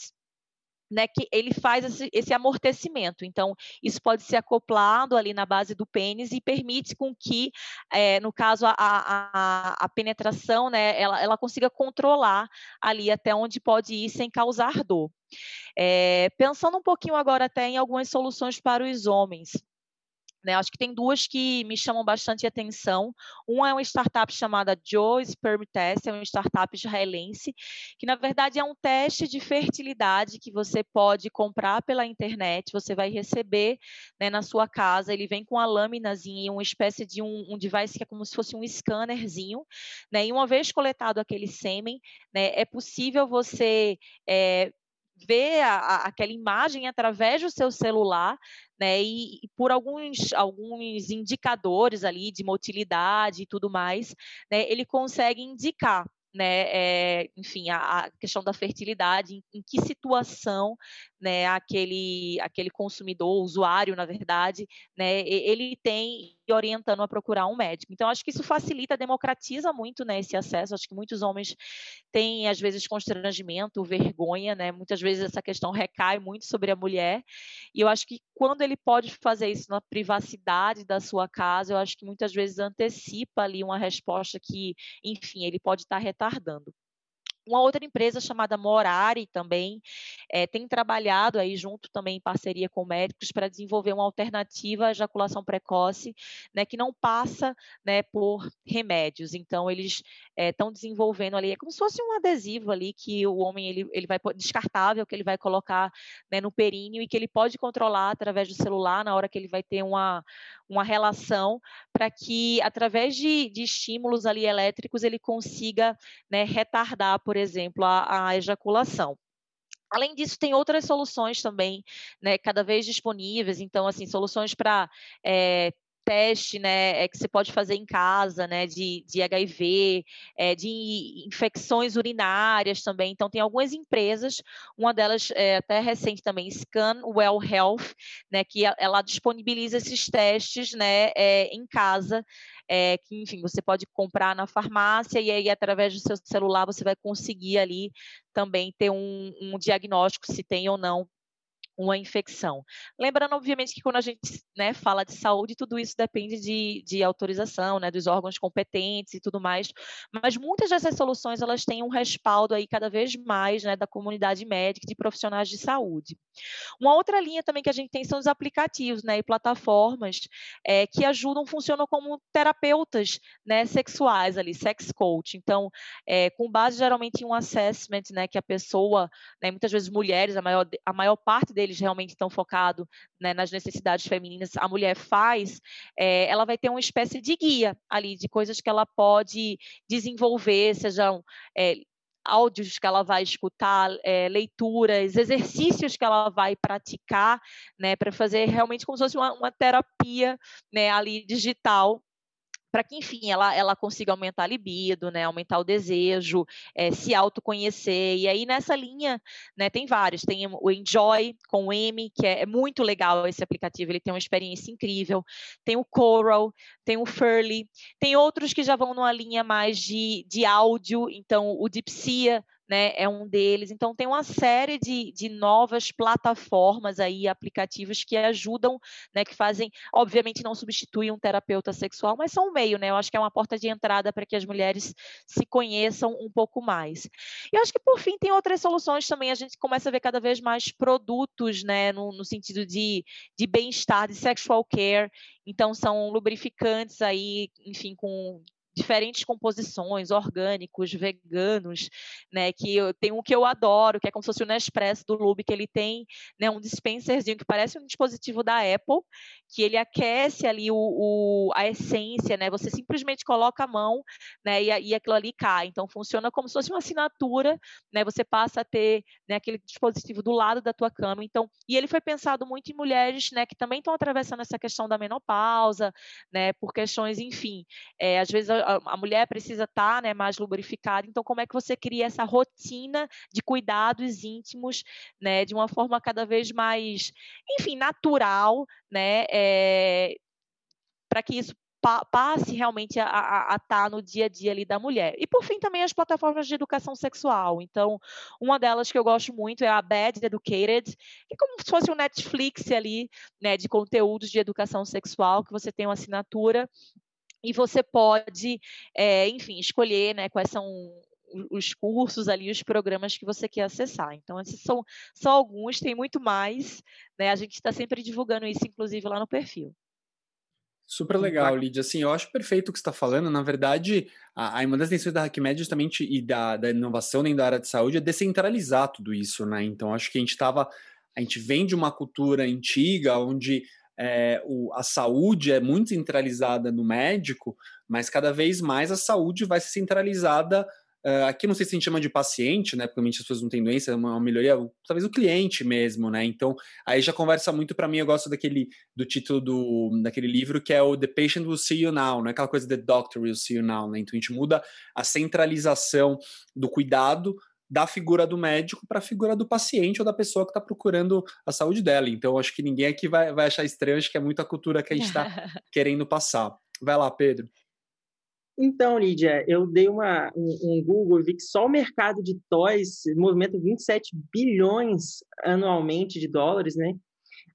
né, 0.94 1.08
que 1.08 1.28
ele 1.32 1.54
faz 1.54 1.84
esse, 1.86 2.10
esse, 2.14 2.34
amortecimento. 2.34 3.26
Então, 3.26 3.56
isso 3.82 4.02
pode 4.02 4.24
ser 4.24 4.38
acoplado 4.38 5.18
ali 5.18 5.34
na 5.34 5.46
base 5.46 5.76
do 5.76 5.86
pênis 5.86 6.32
e 6.32 6.40
permite 6.40 6.96
com 6.96 7.14
que, 7.16 7.52
é, 7.92 8.20
no 8.20 8.32
caso, 8.32 8.66
a, 8.66 8.76
a, 8.78 9.76
a 9.80 9.90
penetração, 9.90 10.70
né, 10.70 11.00
ela, 11.00 11.22
ela, 11.22 11.38
consiga 11.38 11.70
controlar 11.70 12.48
ali 12.82 13.10
até 13.10 13.34
onde 13.34 13.60
pode 13.60 13.94
ir 13.94 14.10
sem 14.10 14.30
causar 14.30 14.84
dor. 14.84 15.10
É, 15.78 16.30
pensando 16.38 16.78
um 16.78 16.84
pouquinho 16.84 17.16
agora 17.16 17.46
até 17.46 17.68
em 17.68 17.78
algumas 17.78 18.10
soluções 18.10 18.60
para 18.62 18.84
os 18.84 19.08
homens. 19.08 19.52
Né, 20.44 20.54
acho 20.54 20.72
que 20.72 20.78
tem 20.78 20.94
duas 20.94 21.26
que 21.26 21.64
me 21.64 21.78
chamam 21.78 22.04
bastante 22.04 22.46
atenção. 22.46 23.14
Uma 23.48 23.70
é 23.70 23.74
uma 23.74 23.82
startup 23.82 24.32
chamada 24.34 24.78
Joe 24.84 25.26
Sperm 25.26 25.64
Test, 25.72 26.06
é 26.06 26.12
uma 26.12 26.24
startup 26.24 26.76
israelense, 26.76 27.54
que 27.98 28.06
na 28.06 28.16
verdade 28.16 28.60
é 28.60 28.64
um 28.64 28.76
teste 28.76 29.28
de 29.28 29.40
fertilidade 29.40 30.40
que 30.40 30.52
você 30.52 30.84
pode 30.84 31.30
comprar 31.30 31.82
pela 31.82 32.06
internet, 32.06 32.72
você 32.74 32.94
vai 32.94 33.10
receber 33.10 33.78
né, 34.20 34.30
na 34.30 34.42
sua 34.42 34.68
casa. 34.68 35.14
Ele 35.14 35.28
vem 35.28 35.46
com 35.46 35.58
a 35.58 35.66
lâminazinha, 35.66 36.52
uma 36.52 36.62
espécie 36.62 37.06
de 37.06 37.22
um, 37.22 37.46
um, 37.50 37.58
device 37.58 37.98
que 37.98 38.04
é 38.04 38.08
como 38.08 38.26
se 38.26 38.36
fosse 38.36 38.56
um 38.56 38.64
scannerzinho. 38.68 39.66
Né, 40.12 40.28
e 40.28 40.32
uma 40.32 40.46
vez 40.46 40.72
coletado 40.72 41.20
aquele 41.20 41.48
sêmen, 41.48 42.00
né, 42.34 42.52
é 42.54 42.66
possível 42.66 43.28
você 43.28 43.98
é, 44.28 44.72
a, 45.62 45.78
a, 45.78 45.96
aquela 46.08 46.32
imagem 46.32 46.88
através 46.88 47.42
do 47.42 47.50
seu 47.50 47.72
celular, 47.72 48.38
né? 48.80 49.02
E, 49.02 49.36
e, 49.44 49.50
por 49.56 49.72
alguns, 49.72 50.34
alguns 50.34 51.10
indicadores 51.10 52.04
ali 52.04 52.32
de 52.32 52.44
motilidade 52.44 53.44
e 53.44 53.48
tudo 53.48 53.70
mais, 53.70 54.16
né? 54.52 54.70
Ele 54.70 54.86
consegue 54.86 55.42
indicar 55.42 56.06
né, 56.34 56.66
é, 56.68 57.30
enfim, 57.38 57.70
a, 57.70 58.00
a, 58.00 58.12
questão 58.20 58.44
da 58.44 58.54
fertilidade, 58.54 59.36
em, 59.36 59.44
em, 59.54 59.62
que 59.62 59.80
situação 59.82 60.76
né, 61.24 61.48
aquele, 61.48 62.38
aquele 62.42 62.70
consumidor, 62.70 63.42
usuário, 63.42 63.96
na 63.96 64.06
verdade, 64.06 64.68
né, 64.98 65.22
ele 65.22 65.78
tem 65.82 66.36
orientando 66.52 67.02
a 67.02 67.08
procurar 67.08 67.48
um 67.48 67.56
médico. 67.56 67.94
Então, 67.94 68.10
acho 68.10 68.24
que 68.24 68.30
isso 68.30 68.44
facilita, 68.44 68.98
democratiza 68.98 69.72
muito 69.72 70.04
né, 70.04 70.20
esse 70.20 70.36
acesso. 70.36 70.76
Acho 70.76 70.88
que 70.88 70.94
muitos 70.94 71.22
homens 71.22 71.56
têm, 72.12 72.50
às 72.50 72.60
vezes, 72.60 72.86
constrangimento, 72.86 73.84
vergonha, 73.84 74.54
né? 74.54 74.72
Muitas 74.72 75.00
vezes 75.00 75.24
essa 75.24 75.42
questão 75.42 75.72
recai 75.72 76.20
muito 76.20 76.46
sobre 76.46 76.70
a 76.72 76.76
mulher. 76.76 77.24
E 77.74 77.80
eu 77.82 77.88
acho 77.88 78.06
que 78.06 78.20
quando 78.36 78.62
ele 78.62 78.76
pode 78.76 79.16
fazer 79.22 79.50
isso 79.50 79.68
na 79.70 79.80
privacidade 79.82 80.86
da 80.86 81.00
sua 81.00 81.28
casa, 81.30 81.74
eu 81.74 81.78
acho 81.78 81.98
que 81.98 82.06
muitas 82.06 82.34
vezes 82.34 82.60
antecipa 82.60 83.44
ali 83.44 83.64
uma 83.64 83.78
resposta 83.78 84.40
que, 84.42 84.76
enfim, 85.04 85.46
ele 85.46 85.60
pode 85.60 85.84
estar 85.84 85.98
retardando. 85.98 86.74
Uma 87.46 87.62
outra 87.62 87.84
empresa 87.84 88.22
chamada 88.22 88.58
Morari 88.58 89.28
também 89.28 89.82
é, 90.32 90.48
tem 90.48 90.68
trabalhado 90.68 91.38
aí 91.38 91.58
junto 91.58 91.90
também 91.92 92.18
em 92.18 92.22
parceria 92.22 92.70
com 92.70 92.86
médicos 92.86 93.32
para 93.32 93.50
desenvolver 93.50 93.94
uma 93.94 94.04
alternativa 94.04 94.88
à 94.88 94.92
ejaculação 94.92 95.44
precoce, 95.44 96.16
né, 96.54 96.66
que 96.66 96.78
não 96.78 96.94
passa 96.94 97.56
né, 97.86 98.02
por 98.02 98.50
remédios. 98.66 99.34
Então 99.34 99.70
eles 99.70 100.02
estão 100.38 100.70
é, 100.70 100.72
desenvolvendo 100.72 101.36
ali, 101.36 101.52
é 101.52 101.56
como 101.56 101.72
se 101.72 101.78
fosse 101.78 102.02
um 102.02 102.16
adesivo 102.16 102.72
ali 102.72 102.94
que 102.94 103.28
o 103.28 103.38
homem 103.38 103.68
ele, 103.68 103.90
ele 103.92 104.08
vai 104.08 104.20
descartável 104.36 105.06
que 105.06 105.14
ele 105.14 105.24
vai 105.24 105.38
colocar 105.38 105.92
né, 106.32 106.40
no 106.40 106.52
períneo 106.52 107.02
e 107.02 107.08
que 107.08 107.18
ele 107.18 107.28
pode 107.28 107.58
controlar 107.58 108.12
através 108.12 108.48
do 108.48 108.54
celular 108.54 109.04
na 109.04 109.16
hora 109.16 109.28
que 109.28 109.38
ele 109.38 109.48
vai 109.48 109.62
ter 109.62 109.84
uma, 109.84 110.24
uma 110.70 110.84
relação 110.84 111.60
para 111.92 112.10
que 112.10 112.62
através 112.62 113.16
de, 113.16 113.50
de 113.50 113.64
estímulos 113.64 114.26
ali 114.26 114.46
elétricos 114.46 115.04
ele 115.04 115.20
consiga 115.20 115.98
né, 116.30 116.44
retardar, 116.44 117.20
por 117.20 117.33
exemplo, 117.36 117.84
a, 117.86 118.30
a 118.30 118.38
ejaculação. 118.38 119.18
Além 119.92 120.16
disso, 120.16 120.40
tem 120.40 120.54
outras 120.56 120.86
soluções 120.86 121.42
também, 121.42 121.84
né, 122.22 122.38
cada 122.38 122.64
vez 122.64 122.86
disponíveis. 122.86 123.60
Então, 123.60 123.88
assim, 123.88 124.08
soluções 124.08 124.56
para 124.56 124.90
é, 125.24 125.68
eh, 125.68 125.72
teste, 126.04 126.60
né, 126.60 127.04
é, 127.04 127.08
que 127.08 127.18
você 127.18 127.28
pode 127.28 127.52
fazer 127.52 127.76
em 127.76 127.86
casa, 127.86 128.48
né, 128.48 128.68
de, 128.68 129.04
de 129.08 129.22
HIV, 129.22 130.04
é, 130.38 130.56
de 130.56 131.26
infecções 131.28 131.96
urinárias 131.96 132.82
também. 132.82 133.12
Então, 133.12 133.30
tem 133.30 133.42
algumas 133.42 133.74
empresas, 133.74 134.42
uma 134.78 134.94
delas 134.94 135.32
é 135.36 135.58
até 135.58 135.80
recente 135.80 136.22
também, 136.22 136.50
Scan 136.50 137.02
Well 137.06 137.40
Health, 137.44 137.94
né, 138.32 138.44
que 138.44 138.64
ela 138.78 139.02
disponibiliza 139.02 139.78
esses 139.78 140.08
testes, 140.08 140.74
né, 140.74 141.12
é, 141.16 141.46
em 141.54 141.66
casa, 141.66 142.26
é, 142.68 142.98
que, 142.98 143.22
enfim, 143.22 143.42
você 143.42 143.62
pode 143.62 143.86
comprar 143.94 144.36
na 144.36 144.48
farmácia 144.48 145.20
e 145.20 145.32
aí, 145.32 145.50
através 145.50 145.94
do 145.94 146.00
seu 146.00 146.16
celular, 146.24 146.66
você 146.66 146.84
vai 146.84 146.96
conseguir 146.96 147.58
ali 147.58 147.92
também 148.34 148.74
ter 148.78 148.90
um, 148.90 149.34
um 149.42 149.58
diagnóstico 149.58 150.32
se 150.32 150.44
tem 150.44 150.68
ou 150.70 150.78
não 150.78 151.08
uma 151.78 151.98
infecção. 151.98 152.64
Lembrando, 153.00 153.36
obviamente, 153.36 153.74
que 153.74 153.82
quando 153.82 153.98
a 153.98 154.02
gente 154.02 154.20
né, 154.56 154.74
fala 154.74 155.04
de 155.04 155.14
saúde, 155.14 155.56
tudo 155.56 155.80
isso 155.80 155.96
depende 155.98 156.40
de, 156.40 156.84
de 156.86 157.04
autorização, 157.04 157.80
né, 157.80 157.90
dos 157.90 158.08
órgãos 158.08 158.38
competentes 158.38 159.14
e 159.14 159.20
tudo 159.20 159.40
mais, 159.40 159.72
mas 160.14 160.38
muitas 160.38 160.70
dessas 160.70 160.96
soluções, 160.96 161.42
elas 161.42 161.66
têm 161.66 161.84
um 161.84 161.90
respaldo 161.90 162.54
aí 162.54 162.68
cada 162.68 162.90
vez 162.90 163.16
mais, 163.16 163.64
né, 163.64 163.76
da 163.76 163.88
comunidade 163.88 164.46
médica, 164.46 164.86
de 164.88 164.96
profissionais 164.96 165.50
de 165.50 165.58
saúde. 165.58 166.18
Uma 166.80 166.96
outra 166.96 167.20
linha 167.20 167.44
também 167.44 167.64
que 167.64 167.70
a 167.70 167.74
gente 167.74 167.90
tem 167.90 168.04
são 168.04 168.20
os 168.20 168.28
aplicativos, 168.28 169.04
né, 169.04 169.18
e 169.18 169.24
plataformas 169.24 170.22
é, 170.66 170.88
que 170.88 171.06
ajudam, 171.06 171.46
funcionam 171.46 171.88
como 171.88 172.22
terapeutas, 172.32 173.20
né, 173.46 173.66
sexuais 173.66 174.38
ali, 174.38 174.54
sex 174.54 174.92
coach. 174.92 175.38
Então, 175.38 175.70
é, 176.08 176.30
com 176.32 176.50
base 176.50 176.78
geralmente 176.78 177.22
em 177.22 177.26
um 177.26 177.34
assessment, 177.34 178.04
né, 178.12 178.28
que 178.28 178.38
a 178.38 178.42
pessoa, 178.42 179.10
né, 179.42 179.52
muitas 179.52 179.72
vezes 179.72 179.90
mulheres, 179.90 180.38
a 180.38 180.42
maior, 180.42 180.68
a 180.86 180.94
maior 180.94 181.16
parte 181.16 181.54
deles 181.64 181.80
realmente 181.80 182.10
estão 182.10 182.30
focados 182.30 182.86
né, 183.20 183.34
nas 183.34 183.52
necessidades 183.52 184.06
femininas, 184.06 184.52
a 184.58 184.68
mulher 184.68 184.96
faz, 184.96 185.62
é, 185.98 186.28
ela 186.28 186.46
vai 186.46 186.58
ter 186.58 186.70
uma 186.70 186.80
espécie 186.80 187.22
de 187.22 187.36
guia 187.36 187.78
ali, 187.90 188.16
de 188.16 188.28
coisas 188.28 188.60
que 188.60 188.70
ela 188.70 188.86
pode 188.86 189.58
desenvolver, 189.90 190.76
sejam 190.76 191.24
é, 191.58 191.76
áudios 192.26 192.78
que 192.78 192.88
ela 192.88 193.04
vai 193.04 193.24
escutar, 193.24 193.90
é, 194.04 194.28
leituras, 194.30 195.16
exercícios 195.16 195.96
que 195.96 196.06
ela 196.06 196.30
vai 196.30 196.56
praticar, 196.56 197.42
né, 197.80 197.96
para 197.96 198.12
fazer 198.12 198.48
realmente 198.50 198.86
como 198.86 198.98
se 198.98 199.04
fosse 199.04 199.18
uma, 199.18 199.34
uma 199.34 199.52
terapia, 199.52 200.38
né, 200.72 200.90
ali 200.90 201.26
digital 201.26 202.02
para 202.74 202.84
que, 202.84 202.96
enfim, 202.96 203.30
ela, 203.30 203.54
ela 203.54 203.76
consiga 203.76 204.14
aumentar 204.14 204.46
a 204.46 204.48
libido, 204.48 205.12
né, 205.12 205.26
aumentar 205.26 205.60
o 205.60 205.64
desejo, 205.64 206.44
é, 206.74 206.90
se 206.90 207.14
autoconhecer. 207.14 208.18
E 208.18 208.28
aí, 208.28 208.48
nessa 208.48 208.76
linha, 208.76 209.22
né, 209.56 209.70
tem 209.70 209.86
vários. 209.86 210.24
Tem 210.24 210.48
o 210.48 210.72
Enjoy, 210.72 211.36
com 211.50 211.68
o 211.68 211.74
M, 211.74 212.10
que 212.10 212.26
é, 212.26 212.42
é, 212.42 212.46
muito 212.48 212.82
legal 212.82 213.28
esse 213.28 213.44
aplicativo, 213.44 213.92
ele 213.92 214.00
tem 214.00 214.12
uma 214.12 214.18
experiência 214.18 214.72
incrível. 214.72 215.24
Tem 215.64 215.78
o 215.78 215.86
Coral, 215.86 216.52
tem 216.84 216.98
o 216.98 217.06
Furly, 217.06 217.70
tem 218.00 218.16
outros 218.16 218.54
que 218.54 218.64
já 218.64 218.76
vão 218.76 218.96
numa 218.96 219.12
linha 219.12 219.44
mais 219.44 219.78
de, 219.78 220.26
de 220.28 220.44
áudio, 220.44 221.12
então 221.12 221.56
o 221.60 221.70
Dipsia, 221.70 222.44
né, 222.70 222.94
é 222.96 223.08
um 223.08 223.28
deles. 223.28 223.72
Então, 223.72 223.96
tem 223.96 224.08
uma 224.08 224.24
série 224.24 224.78
de, 224.78 225.12
de 225.12 225.30
novas 225.30 225.92
plataformas 225.92 227.00
aí, 227.00 227.28
aplicativos 227.28 228.04
que 228.04 228.16
ajudam, 228.16 228.80
né, 229.14 229.24
que 229.26 229.36
fazem, 229.36 229.72
obviamente 229.94 230.44
não 230.44 230.56
substituem 230.56 231.12
um 231.12 231.20
terapeuta 231.20 231.74
sexual, 231.74 232.16
mas 232.18 232.32
são 232.32 232.50
um 232.50 232.52
meio, 232.52 232.78
né? 232.78 232.90
Eu 232.90 232.96
acho 232.96 233.12
que 233.12 233.18
é 233.18 233.20
uma 233.20 233.32
porta 233.32 233.58
de 233.58 233.68
entrada 233.68 234.12
para 234.14 234.26
que 234.26 234.36
as 234.36 234.46
mulheres 234.46 234.94
se 235.28 235.46
conheçam 235.46 236.12
um 236.20 236.30
pouco 236.30 236.62
mais. 236.62 237.06
E 237.52 237.56
eu 237.56 237.62
acho 237.62 237.74
que, 237.74 237.80
por 237.80 238.00
fim, 238.00 238.18
tem 238.18 238.32
outras 238.32 238.62
soluções 238.62 239.08
também. 239.08 239.32
A 239.32 239.36
gente 239.36 239.58
começa 239.58 239.90
a 239.90 239.92
ver 239.92 240.00
cada 240.00 240.20
vez 240.20 240.40
mais 240.40 240.72
produtos, 240.72 241.64
né, 241.64 241.92
no, 241.92 242.12
no 242.12 242.26
sentido 242.26 242.66
de, 242.66 243.04
de 243.38 243.48
bem-estar, 243.48 244.08
de 244.08 244.16
sexual 244.16 244.64
care. 244.66 245.12
Então, 245.46 245.74
são 245.74 246.10
lubrificantes 246.10 247.02
aí, 247.02 247.50
enfim, 247.66 247.96
com 247.96 248.42
diferentes 248.76 249.24
composições, 249.24 250.12
orgânicos, 250.12 250.92
veganos, 250.92 251.90
né? 252.32 252.52
Que 252.52 252.76
eu, 252.76 252.94
tem 252.94 253.12
um 253.12 253.22
que 253.22 253.34
eu 253.34 253.46
adoro, 253.46 254.00
que 254.00 254.08
é 254.08 254.12
como 254.12 254.24
se 254.24 254.28
fosse 254.28 254.44
o 254.44 254.46
Nespresso 254.46 255.04
do 255.06 255.16
Lube, 255.16 255.44
que 255.44 255.54
ele 255.54 255.68
tem 255.68 256.06
né, 256.40 256.50
um 256.50 256.60
dispenserzinho 256.60 257.38
que 257.38 257.46
parece 257.46 257.78
um 257.78 257.86
dispositivo 257.86 258.44
da 258.44 258.60
Apple, 258.60 259.02
que 259.54 259.62
ele 259.62 259.78
aquece 259.78 260.48
ali 260.48 260.72
o, 260.72 260.76
o 260.76 261.52
a 261.56 261.68
essência, 261.68 262.38
né? 262.38 262.50
Você 262.50 262.70
simplesmente 262.70 263.24
coloca 263.24 263.64
a 263.64 263.68
mão, 263.68 264.04
né? 264.44 264.64
E, 264.64 264.90
e 264.90 264.96
aquilo 264.96 265.16
ali 265.16 265.32
cai. 265.32 265.68
Então 265.68 265.88
funciona 265.88 266.32
como 266.32 266.48
se 266.48 266.54
fosse 266.54 266.72
uma 266.72 266.80
assinatura, 266.80 267.60
né? 267.94 268.04
Você 268.04 268.24
passa 268.24 268.62
a 268.62 268.66
ter 268.66 269.04
né, 269.28 269.36
aquele 269.36 269.60
dispositivo 269.60 270.24
do 270.24 270.32
lado 270.32 270.62
da 270.62 270.74
tua 270.74 270.90
cama. 270.90 271.24
Então, 271.24 271.50
e 271.68 271.78
ele 271.78 271.88
foi 271.88 272.02
pensado 272.02 272.46
muito 272.46 272.72
em 272.72 272.76
mulheres, 272.76 273.30
né? 273.32 273.46
Que 273.46 273.56
também 273.56 273.80
estão 273.80 273.94
atravessando 273.94 274.42
essa 274.42 274.58
questão 274.58 274.88
da 274.88 274.98
menopausa, 274.98 275.94
né? 276.32 276.54
Por 276.54 276.74
questões, 276.74 277.20
enfim, 277.20 277.66
é, 278.00 278.20
às 278.20 278.30
vezes 278.30 278.50
a, 278.64 278.98
mulher 278.98 279.28
precisa 279.28 279.64
estar, 279.66 279.96
tá, 279.96 280.02
né? 280.02 280.14
Mais 280.14 280.38
lubrificada. 280.38 281.08
Então, 281.08 281.24
como 281.24 281.42
é 281.42 281.48
que 281.48 281.54
você 281.54 281.76
cria 281.76 282.06
essa 282.06 282.24
rotina 282.24 283.08
de 283.32 283.42
cuidados 283.42 284.24
íntimos, 284.24 284.84
né? 285.22 285.46
De 285.46 285.54
uma 285.54 285.68
forma 285.68 286.00
cada 286.02 286.26
vez 286.26 286.52
mais, 286.52 287.12
enfim, 287.60 287.76
natural, 287.76 288.66
né? 288.92 289.26
É, 289.30 290.14
é, 290.14 290.16
para 291.10 291.22
que 291.22 291.38
isso 291.38 291.54
pa 291.84 292.06
passe 292.06 292.56
realmente 292.56 292.98
a 292.98 293.06
estar 293.06 293.60
tá 293.68 293.90
no 293.90 294.02
dia 294.02 294.26
a 294.26 294.30
dia 294.30 294.52
ali 294.52 294.64
da 294.64 294.80
mulher. 294.80 295.14
E 295.18 295.28
por 295.28 295.44
fim 295.44 295.60
também 295.60 295.84
as 295.84 295.92
plataformas 295.92 296.48
de 296.48 296.56
educação 296.56 296.96
sexual. 296.96 297.62
Então, 297.62 298.00
uma 298.40 298.58
delas 298.58 298.90
que 298.90 298.98
eu 298.98 299.04
gosto 299.04 299.34
muito 299.34 299.66
é 299.66 299.68
a 299.68 299.82
Bad 299.82 300.26
Educated, 300.26 300.96
que 300.96 301.34
é 301.34 301.38
como 301.38 301.56
se 301.60 301.70
fosse 301.70 301.92
um 301.92 301.96
Netflix 301.96 302.72
ali, 302.72 303.10
né, 303.42 303.58
de 303.58 303.68
conteúdos 303.68 304.30
de 304.30 304.40
educação 304.40 304.86
sexual, 304.86 305.44
que 305.44 305.52
você 305.52 305.74
tem 305.74 305.86
uma 305.86 305.94
assinatura 305.94 306.70
e 307.44 307.52
você 307.52 307.84
pode, 307.84 308.60
é, 308.96 309.28
enfim, 309.30 309.60
escolher, 309.60 310.16
né, 310.16 310.30
quais 310.30 310.50
são 310.50 310.66
os 311.50 311.74
cursos 311.74 312.28
ali, 312.28 312.52
os 312.52 312.62
programas 312.62 313.18
que 313.18 313.26
você 313.26 313.48
quer 313.48 313.64
acessar. 313.64 314.14
Então, 314.14 314.40
esses 314.40 314.62
são 314.62 314.84
só 315.14 315.32
alguns, 315.32 315.80
tem 315.80 315.96
muito 315.96 316.20
mais, 316.20 316.84
né? 317.18 317.32
A 317.32 317.36
gente 317.36 317.54
está 317.54 317.72
sempre 317.72 318.04
divulgando 318.04 318.46
isso, 318.46 318.66
inclusive, 318.66 319.08
lá 319.08 319.20
no 319.20 319.28
perfil. 319.28 319.76
Super 320.86 321.18
legal, 321.18 321.56
Lídia. 321.56 321.82
Assim, 321.82 322.02
eu 322.02 322.12
acho 322.12 322.32
perfeito 322.32 322.70
o 322.70 322.74
que 322.74 322.78
você 322.78 322.82
está 322.82 322.92
falando. 322.92 323.30
Na 323.30 323.42
verdade, 323.42 324.08
a, 324.36 324.60
a, 324.60 324.66
uma 324.66 324.78
das 324.78 324.90
intenções 324.90 325.14
da 325.14 325.24
HackMed 325.24 325.58
justamente 325.58 326.04
e 326.04 326.22
da, 326.22 326.58
da 326.58 326.70
inovação 326.70 327.24
dentro 327.24 327.38
da 327.38 327.46
área 327.46 327.60
de 327.60 327.68
saúde 327.68 327.98
é 327.98 328.02
descentralizar 328.02 328.90
tudo 328.90 329.14
isso, 329.14 329.46
né? 329.46 329.64
Então, 329.64 329.94
acho 329.94 330.12
que 330.12 330.18
a 330.18 330.22
gente 330.22 330.32
estava, 330.32 330.70
a 331.16 331.22
gente 331.22 331.40
vem 331.40 331.66
de 331.66 331.74
uma 331.74 331.92
cultura 331.92 332.44
antiga 332.44 333.18
onde 333.18 333.64
é, 334.00 334.42
o, 334.46 334.74
a 334.74 334.84
saúde 334.84 335.52
é 335.52 335.60
muito 335.60 335.90
centralizada 335.90 336.72
no 336.72 336.84
médico, 336.84 337.56
mas 337.88 338.10
cada 338.10 338.32
vez 338.32 338.62
mais 338.62 338.92
a 338.92 338.98
saúde 338.98 339.46
vai 339.46 339.60
ser 339.60 339.70
centralizada 339.70 340.66
Uh, 341.06 341.26
aqui 341.26 341.46
não 341.46 341.54
sei 341.54 341.66
se 341.66 341.72
a 341.72 341.76
gente 341.76 341.84
chama 341.84 342.00
de 342.00 342.08
paciente, 342.08 342.78
né? 342.78 342.88
Porque 342.88 343.10
as 343.10 343.18
pessoas 343.18 343.42
não 343.42 343.50
têm 343.50 343.62
doença, 343.62 343.92
é 343.92 343.96
uma, 343.96 344.18
melhoria, 344.22 344.56
talvez 344.88 345.04
o 345.04 345.10
cliente 345.10 345.62
mesmo, 345.62 346.10
né? 346.10 346.24
Então, 346.24 346.56
aí 346.88 347.02
já 347.02 347.12
conversa 347.12 347.52
muito 347.52 347.76
para 347.76 347.90
mim, 347.90 347.98
eu 347.98 348.06
gosto 348.06 348.30
daquele 348.30 348.70
do 348.96 349.06
título 349.06 349.42
do, 349.42 350.02
daquele 350.02 350.28
livro 350.28 350.62
que 350.62 350.74
é 350.74 350.82
o 350.82 350.96
The 350.96 351.08
Patient 351.08 351.46
Will 351.46 351.58
See 351.58 351.82
You 351.82 351.92
Now, 351.92 352.22
não 352.22 352.28
é 352.28 352.32
aquela 352.32 352.48
coisa 352.48 352.66
The 352.66 352.78
Doctor 352.78 353.22
Will 353.22 353.36
See 353.36 353.58
You 353.58 353.64
Now, 353.64 353.92
né? 353.92 354.00
Então 354.00 354.12
a 354.14 354.16
gente 354.16 354.32
muda 354.32 354.64
a 354.96 355.04
centralização 355.04 356.18
do 356.56 356.70
cuidado 356.70 357.36
da 357.74 357.88
figura 357.88 358.28
do 358.28 358.38
médico 358.38 358.86
para 358.88 359.00
a 359.00 359.02
figura 359.02 359.36
do 359.36 359.48
paciente 359.48 360.00
ou 360.00 360.06
da 360.06 360.14
pessoa 360.14 360.46
que 360.46 360.52
está 360.52 360.62
procurando 360.62 361.24
a 361.44 361.52
saúde 361.52 361.82
dela. 361.82 362.08
Então, 362.08 362.38
acho 362.38 362.56
que 362.56 362.62
ninguém 362.62 362.86
aqui 362.86 363.08
vai, 363.08 363.34
vai 363.34 363.48
achar 363.48 363.64
estranho, 363.64 363.98
acho 363.98 364.12
que 364.12 364.18
é 364.18 364.22
muito 364.22 364.40
a 364.40 364.46
cultura 364.46 364.84
que 364.84 364.94
a 364.94 364.96
gente 364.96 365.08
está 365.08 365.26
querendo 365.74 366.06
passar. 366.06 366.56
Vai 366.80 366.96
lá, 366.96 367.10
Pedro. 367.10 367.50
Então, 368.60 369.00
Lídia, 369.00 369.44
eu 369.48 369.66
dei 369.66 369.90
uma, 369.90 370.32
um, 370.36 370.60
um 370.62 370.84
Google 370.86 371.22
e 371.22 371.24
vi 371.24 371.34
que 371.34 371.42
só 371.42 371.66
o 371.66 371.70
mercado 371.70 372.22
de 372.22 372.40
toys 372.48 373.02
movimenta 373.16 373.60
27 373.60 374.16
bilhões 374.32 375.24
anualmente 375.44 376.20
de 376.20 376.28
dólares, 376.28 376.76
né? 376.76 376.94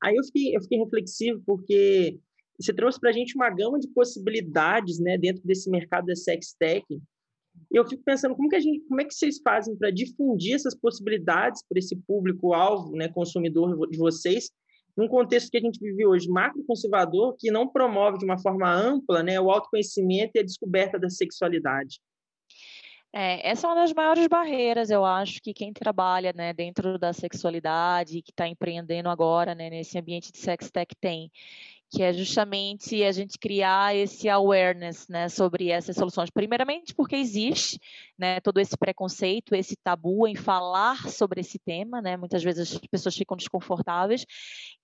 Aí 0.02 0.16
eu 0.16 0.24
fiquei, 0.24 0.56
eu 0.56 0.60
fiquei 0.62 0.78
reflexivo 0.78 1.40
porque 1.46 2.18
você 2.60 2.74
trouxe 2.74 2.98
para 2.98 3.10
a 3.10 3.12
gente 3.12 3.36
uma 3.36 3.50
gama 3.50 3.78
de 3.78 3.86
possibilidades, 3.86 4.98
né, 4.98 5.16
dentro 5.16 5.40
desse 5.44 5.70
mercado 5.70 6.06
da 6.06 6.16
sex 6.16 6.56
tech. 6.58 6.84
E 7.72 7.76
eu 7.76 7.86
fico 7.86 8.02
pensando 8.04 8.34
como 8.34 8.48
que 8.48 8.56
a 8.56 8.60
gente, 8.60 8.80
como 8.88 9.00
é 9.00 9.04
que 9.04 9.14
vocês 9.14 9.40
fazem 9.42 9.76
para 9.76 9.90
difundir 9.90 10.54
essas 10.54 10.74
possibilidades 10.74 11.62
para 11.68 11.78
esse 11.78 11.96
público 11.96 12.54
alvo, 12.54 12.92
né, 12.92 13.08
consumidor 13.08 13.88
de 13.88 13.98
vocês, 13.98 14.50
num 14.96 15.06
contexto 15.06 15.50
que 15.50 15.58
a 15.58 15.60
gente 15.60 15.78
vive 15.78 16.04
hoje, 16.04 16.28
macro-conservador, 16.28 17.36
que 17.38 17.50
não 17.50 17.68
promove 17.68 18.18
de 18.18 18.24
uma 18.24 18.38
forma 18.38 18.68
ampla 18.72 19.22
né, 19.22 19.40
o 19.40 19.50
autoconhecimento 19.50 20.32
e 20.34 20.40
a 20.40 20.44
descoberta 20.44 20.98
da 20.98 21.08
sexualidade. 21.08 22.00
É, 23.12 23.48
essa 23.48 23.66
é 23.66 23.70
uma 23.70 23.80
das 23.80 23.92
maiores 23.92 24.26
barreiras, 24.26 24.90
eu 24.90 25.04
acho, 25.04 25.40
que 25.40 25.54
quem 25.54 25.72
trabalha 25.72 26.32
né, 26.34 26.52
dentro 26.52 26.98
da 26.98 27.12
sexualidade, 27.12 28.20
que 28.20 28.32
está 28.32 28.46
empreendendo 28.46 29.08
agora 29.08 29.54
né, 29.54 29.70
nesse 29.70 29.98
ambiente 29.98 30.30
de 30.30 30.38
sex 30.38 30.70
tech 30.70 30.94
tem 31.00 31.30
que 31.90 32.02
é 32.02 32.12
justamente 32.12 33.02
a 33.02 33.12
gente 33.12 33.38
criar 33.38 33.96
esse 33.96 34.28
awareness 34.28 35.08
né, 35.08 35.28
sobre 35.28 35.70
essas 35.70 35.96
soluções. 35.96 36.30
Primeiramente, 36.30 36.94
porque 36.94 37.16
existe 37.16 37.80
né, 38.18 38.40
todo 38.40 38.58
esse 38.58 38.76
preconceito, 38.76 39.54
esse 39.54 39.76
tabu 39.76 40.26
em 40.26 40.34
falar 40.34 41.08
sobre 41.08 41.40
esse 41.40 41.58
tema, 41.58 42.02
né, 42.02 42.16
muitas 42.16 42.42
vezes 42.42 42.74
as 42.74 42.80
pessoas 42.90 43.16
ficam 43.16 43.36
desconfortáveis, 43.36 44.26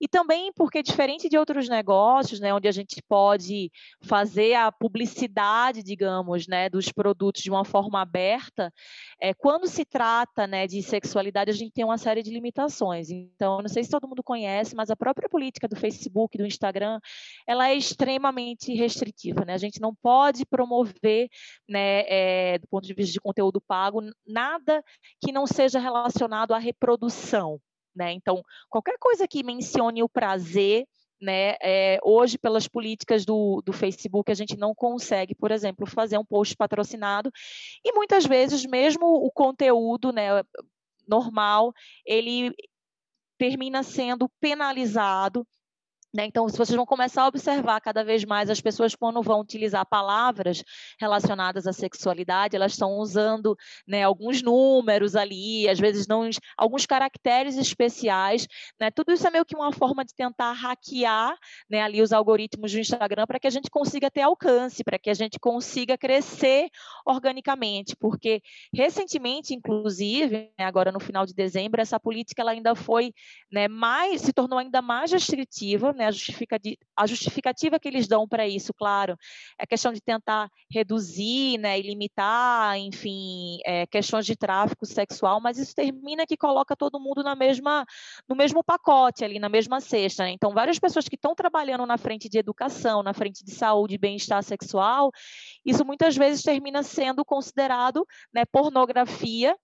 e 0.01 0.07
também 0.07 0.53
porque, 0.55 0.83
diferente 0.83 1.29
de 1.29 1.37
outros 1.37 1.69
negócios, 1.69 2.41
né, 2.41 2.55
onde 2.55 2.69
a 2.69 2.73
gente 2.73 3.03
pode 3.09 3.71
fazer 4.03 4.55
a 4.55 4.71
publicidade, 4.71 5.83
digamos, 5.83 6.47
né, 6.47 6.71
dos 6.71 6.93
produtos 6.93 7.43
de 7.43 7.51
uma 7.51 7.65
forma 7.65 8.01
aberta, 8.01 8.73
é, 9.21 9.35
quando 9.35 9.67
se 9.67 9.85
trata 9.85 10.47
né, 10.47 10.67
de 10.67 10.83
sexualidade, 10.83 11.51
a 11.51 11.55
gente 11.55 11.73
tem 11.73 11.85
uma 11.85 11.99
série 11.99 12.23
de 12.23 12.31
limitações. 12.31 13.11
Então, 13.11 13.61
não 13.61 13.69
sei 13.69 13.83
se 13.83 13.91
todo 13.91 14.09
mundo 14.09 14.23
conhece, 14.23 14.75
mas 14.77 14.91
a 14.91 14.97
própria 14.97 15.29
política 15.29 15.67
do 15.67 15.77
Facebook, 15.77 16.39
do 16.39 16.47
Instagram, 16.47 16.94
ela 17.47 17.69
é 17.69 17.75
extremamente 17.75 18.75
restritiva, 18.75 19.45
né? 19.45 19.55
A 19.55 19.59
gente 19.59 19.81
não 19.81 19.95
pode 19.95 20.45
promover, 20.47 21.29
né, 21.69 22.05
é, 22.09 22.59
do 22.59 22.67
ponto 22.69 22.87
de 22.87 22.95
vista 22.95 23.13
de 23.13 23.21
conteúdo 23.21 23.61
pago, 23.61 24.01
nada 24.27 24.83
que 25.21 25.33
não 25.33 25.47
seja 25.47 25.79
relacionado 25.79 26.53
à 26.53 26.59
reprodução, 26.59 27.61
né? 27.95 28.13
Então, 28.13 28.43
qualquer 28.69 28.97
coisa 28.99 29.29
que 29.29 29.43
mencione 29.43 30.03
o 30.03 30.09
prazer 30.09 30.87
né, 31.21 31.55
é, 31.63 31.99
hoje, 32.03 32.37
pelas 32.37 32.69
políticas 32.69 33.25
do, 33.25 33.63
do 33.65 33.73
Facebook, 33.73 34.31
a 34.31 34.35
gente 34.35 34.57
não 34.57 34.75
consegue, 34.75 35.35
por 35.35 35.51
exemplo, 35.51 35.87
fazer 35.87 36.19
um 36.19 36.25
post 36.25 36.55
patrocinado, 36.57 37.31
e 37.83 37.93
muitas 37.93 38.27
vezes, 38.27 38.67
mesmo 38.67 39.07
o 39.07 39.31
conteúdo 39.31 40.13
né, 40.13 40.43
normal, 41.09 41.73
ele 42.05 42.53
termina 43.39 43.83
sendo 43.83 44.29
penalizado 44.41 45.47
né? 46.15 46.27
Então, 46.27 46.49
se 46.49 46.57
vocês 46.57 46.77
vão 46.77 46.87
começar 46.87 47.25
a 47.25 47.27
observar 47.27 47.81
cada 47.81 48.05
vez 48.05 48.25
mais 48.25 48.49
as 48.49 48.61
pessoas 48.61 48.95
quando 48.95 49.21
vão 49.21 49.41
utilizar 49.41 49.85
palavras 49.85 50.63
relacionadas 51.01 51.67
à 51.67 51.73
sexualidade, 51.73 52.55
elas 52.55 52.73
estão 52.73 52.99
usando 52.99 53.57
né, 53.85 54.05
alguns 54.05 54.41
números 54.41 55.17
ali, 55.17 55.69
às 55.69 55.81
vezes 55.81 56.07
não 56.07 56.31
alguns 56.57 56.87
caracteres 56.87 57.57
especiais. 57.57 58.47
Né? 58.79 58.93
Tudo 58.93 59.13
isso 59.13 59.27
é 59.27 59.31
meio 59.31 59.45
que 59.45 59.57
uma 59.57 59.73
forma 59.73 60.05
de 60.05 60.15
tentar 60.15 60.53
hackear 60.53 61.37
né, 61.69 61.83
ali 61.83 62.01
os 62.01 62.13
algoritmos 62.13 62.71
do 62.71 62.79
Instagram 62.79 63.27
para 63.27 63.41
que 63.41 63.49
a 63.49 63.51
gente 63.51 63.69
consiga 63.69 64.09
ter 64.09 64.23
alcance, 64.23 64.85
para 64.85 65.01
que 65.01 65.11
a 65.11 65.15
gente 65.15 65.41
consiga 65.41 65.99
crescer 65.99 66.69
organicamente, 67.05 67.97
porque 67.97 68.41
recentemente, 68.73 69.53
inclusive, 69.53 70.53
né, 70.57 70.65
agora 70.65 70.93
no 70.93 71.01
final 71.01 71.27
de 71.27 71.35
dezembro, 71.35 71.81
essa 71.81 71.99
política 71.99 72.41
ela 72.41 72.53
ainda 72.53 72.77
foi 72.77 73.13
né, 73.51 73.67
mais, 73.67 74.21
se 74.21 74.33
tornou 74.33 74.61
ainda 74.61 74.81
mais 74.81 75.11
restritiva, 75.11 75.93
né, 75.93 76.04
a, 76.05 76.11
justificativa, 76.11 76.77
a 76.97 77.07
justificativa 77.07 77.79
que 77.79 77.89
eles 77.89 78.07
dão 78.07 78.27
para 78.27 78.47
isso, 78.47 78.73
claro, 78.75 79.17
é 79.59 79.67
questão 79.67 79.93
de 79.93 80.01
tentar 80.01 80.49
reduzir 80.71 81.59
né, 81.59 81.79
e 81.79 81.83
limitar, 81.83 82.79
enfim, 82.79 83.59
é, 83.65 83.87
questões 83.87 84.27
de 84.27 84.37
tráfico 84.37 84.87
sexual, 84.87 85.41
mas 85.41 85.59
isso 85.59 85.75
termina 85.75 86.27
que 86.27 86.37
coloca 86.37 86.77
todo 86.77 87.01
mundo 87.01 87.23
na 87.23 87.35
mesma, 87.35 87.85
no 88.29 88.37
mesmo 88.37 88.63
pacote 88.63 89.25
ali, 89.25 89.39
na 89.39 89.49
mesma 89.49 89.81
cesta. 89.81 90.25
Né? 90.25 90.31
Então, 90.31 90.53
várias 90.53 90.79
pessoas 90.79 91.09
que 91.09 91.17
estão 91.17 91.35
trabalhando 91.35 91.87
na 91.87 91.99
frente 91.99 92.29
de 92.29 92.39
educação, 92.39 93.03
na 93.03 93.15
frente 93.15 93.45
de 93.45 93.51
saúde 93.51 93.99
bem-estar 93.99 94.43
sexual, 94.43 95.11
isso 95.65 95.85
muitas 95.85 96.17
vezes 96.17 96.43
termina 96.43 96.83
sendo 96.83 97.25
considerado 97.25 98.07
né, 98.33 98.45
pornografia 98.45 99.57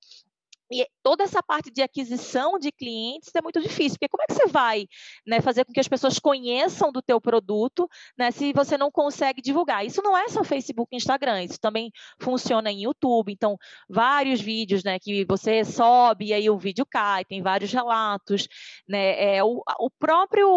e 0.70 0.86
toda 1.02 1.24
essa 1.24 1.42
parte 1.42 1.70
de 1.70 1.82
aquisição 1.82 2.56
de 2.58 2.70
clientes 2.70 3.30
é 3.34 3.42
muito 3.42 3.60
difícil, 3.60 3.98
porque 3.98 4.08
como 4.08 4.22
é 4.22 4.26
que 4.26 4.34
você 4.34 4.46
vai 4.46 4.86
né, 5.26 5.40
fazer 5.40 5.64
com 5.64 5.72
que 5.72 5.80
as 5.80 5.88
pessoas 5.88 6.18
conheçam 6.20 6.92
do 6.92 7.02
teu 7.02 7.20
produto 7.20 7.88
né, 8.16 8.30
se 8.30 8.52
você 8.52 8.78
não 8.78 8.90
consegue 8.90 9.42
divulgar? 9.42 9.84
Isso 9.84 10.00
não 10.00 10.16
é 10.16 10.28
só 10.28 10.44
Facebook 10.44 10.88
e 10.92 10.96
Instagram, 10.96 11.42
isso 11.42 11.58
também 11.60 11.90
funciona 12.20 12.70
em 12.70 12.84
YouTube. 12.84 13.32
Então, 13.32 13.58
vários 13.88 14.40
vídeos 14.40 14.84
né, 14.84 14.98
que 15.00 15.24
você 15.24 15.64
sobe 15.64 16.26
e 16.26 16.32
aí 16.32 16.48
o 16.48 16.58
vídeo 16.58 16.86
cai, 16.86 17.24
tem 17.24 17.42
vários 17.42 17.72
relatos. 17.72 18.46
Né, 18.88 19.36
é, 19.36 19.42
o, 19.42 19.62
o, 19.80 19.90
próprio, 19.90 20.48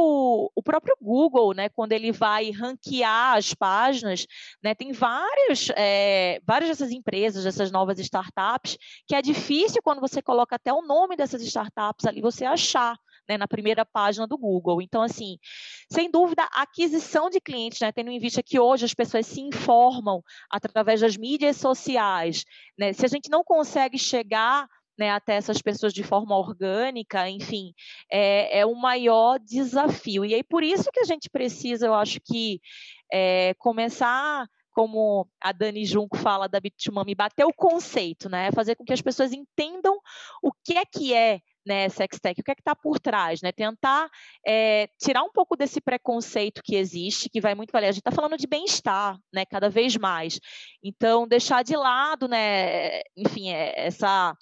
o 0.54 0.63
próprio 0.63 0.95
Google, 1.02 1.56
né, 1.56 1.69
quando 1.69 1.93
ele 1.93 2.12
vai 2.12 2.52
ranquear 2.52 3.38
as 3.38 3.56
páginas, 3.56 4.28
né, 4.63 4.76
tem 4.76 4.91
vários, 4.91 5.69
é, 5.76 6.39
várias 6.45 6.69
dessas 6.69 6.91
empresas, 6.91 7.43
dessas 7.43 7.71
novas 7.71 7.97
startups, 7.97 8.78
que 9.08 9.15
é 9.15 9.21
difícil 9.21 9.82
quando 9.82 10.03
você 10.08 10.22
coloca 10.22 10.56
até 10.56 10.72
o 10.74 10.82
nome 10.82 11.16
dessas 11.16 11.42
startups 11.42 12.06
ali, 12.06 12.22
você 12.22 12.46
achar. 12.46 12.98
Né, 13.26 13.38
na 13.38 13.48
primeira 13.48 13.86
página 13.86 14.28
do 14.28 14.38
Google. 14.38 14.82
Então, 14.82 15.02
assim, 15.02 15.38
sem 15.89 16.12
dúvida, 16.12 16.44
a 16.52 16.63
aquisição 16.63 17.30
de 17.30 17.39
clientes, 17.39 17.80
né, 17.80 17.89
tendo 17.89 18.12
em 18.12 18.20
vista 18.20 18.44
que 18.44 18.60
hoje 18.60 18.84
as 18.84 18.94
pessoas 18.94 19.26
se 19.26 19.39
informam 19.39 20.22
através 20.50 21.00
das 21.00 21.16
mídias 21.16 21.56
sociais, 21.56 22.44
né, 22.78 22.92
se 22.92 23.06
a 23.06 23.08
gente 23.08 23.30
não 23.30 23.42
consegue 23.42 23.98
chegar 23.98 24.68
né, 24.98 25.10
até 25.12 25.36
essas 25.36 25.62
pessoas 25.62 25.94
de 25.94 26.04
forma 26.04 26.38
orgânica, 26.38 27.30
enfim, 27.30 27.74
é, 28.12 28.60
é 28.60 28.66
o 28.66 28.76
maior 28.76 29.39
desafio. 29.39 30.26
E 30.26 30.36
aí, 30.36 30.44
por 30.44 30.63
isso 30.63 30.92
que 30.92 31.00
a 31.00 31.06
gente 31.06 31.30
precisa, 31.30 31.88
eu 31.88 31.94
acho 31.94 32.20
que, 32.20 32.60
é, 33.12 33.54
começar 33.56 34.48
como 34.74 35.28
a 35.40 35.52
Dani 35.52 35.86
Junco 35.86 36.18
fala 36.18 36.50
da 36.50 36.60
Bitumami, 36.60 37.16
bater 37.16 37.46
o 37.46 37.54
conceito, 37.54 38.30
né? 38.30 38.52
Fazer 38.52 38.76
com 38.76 38.84
que 38.84 38.94
as 38.94 39.02
pessoas 39.02 39.32
entendam 39.32 39.98
o 40.42 40.52
que 40.52 40.78
é 40.78 40.86
que 40.86 41.14
é 41.14 41.40
né, 41.66 41.88
sextech, 41.88 42.42
o 42.42 42.44
que 42.44 42.52
é 42.52 42.56
que 42.56 42.62
está 42.62 42.76
por 42.76 43.00
trás, 43.00 43.42
né? 43.42 43.52
Tentar 43.52 44.10
é, 44.46 44.90
tirar 45.00 45.24
um 45.24 45.32
pouco 45.32 45.56
desse 45.56 45.80
preconceito 45.80 46.62
que 46.64 46.76
existe, 46.76 47.30
que 47.30 47.40
vai 47.40 47.56
muito 47.56 47.72
valer. 47.72 47.88
A 47.88 47.92
gente 47.92 48.02
está 48.02 48.12
falando 48.12 48.38
de 48.38 48.48
bem-estar, 48.48 49.18
né? 49.32 49.46
Cada 49.46 49.70
vez 49.70 49.96
mais. 49.96 50.40
Então, 50.84 51.28
deixar 51.28 51.64
de 51.64 51.76
lado, 51.76 52.28
né? 52.28 53.02
Enfim, 53.16 53.52
é, 53.52 53.74
essa 53.86 54.36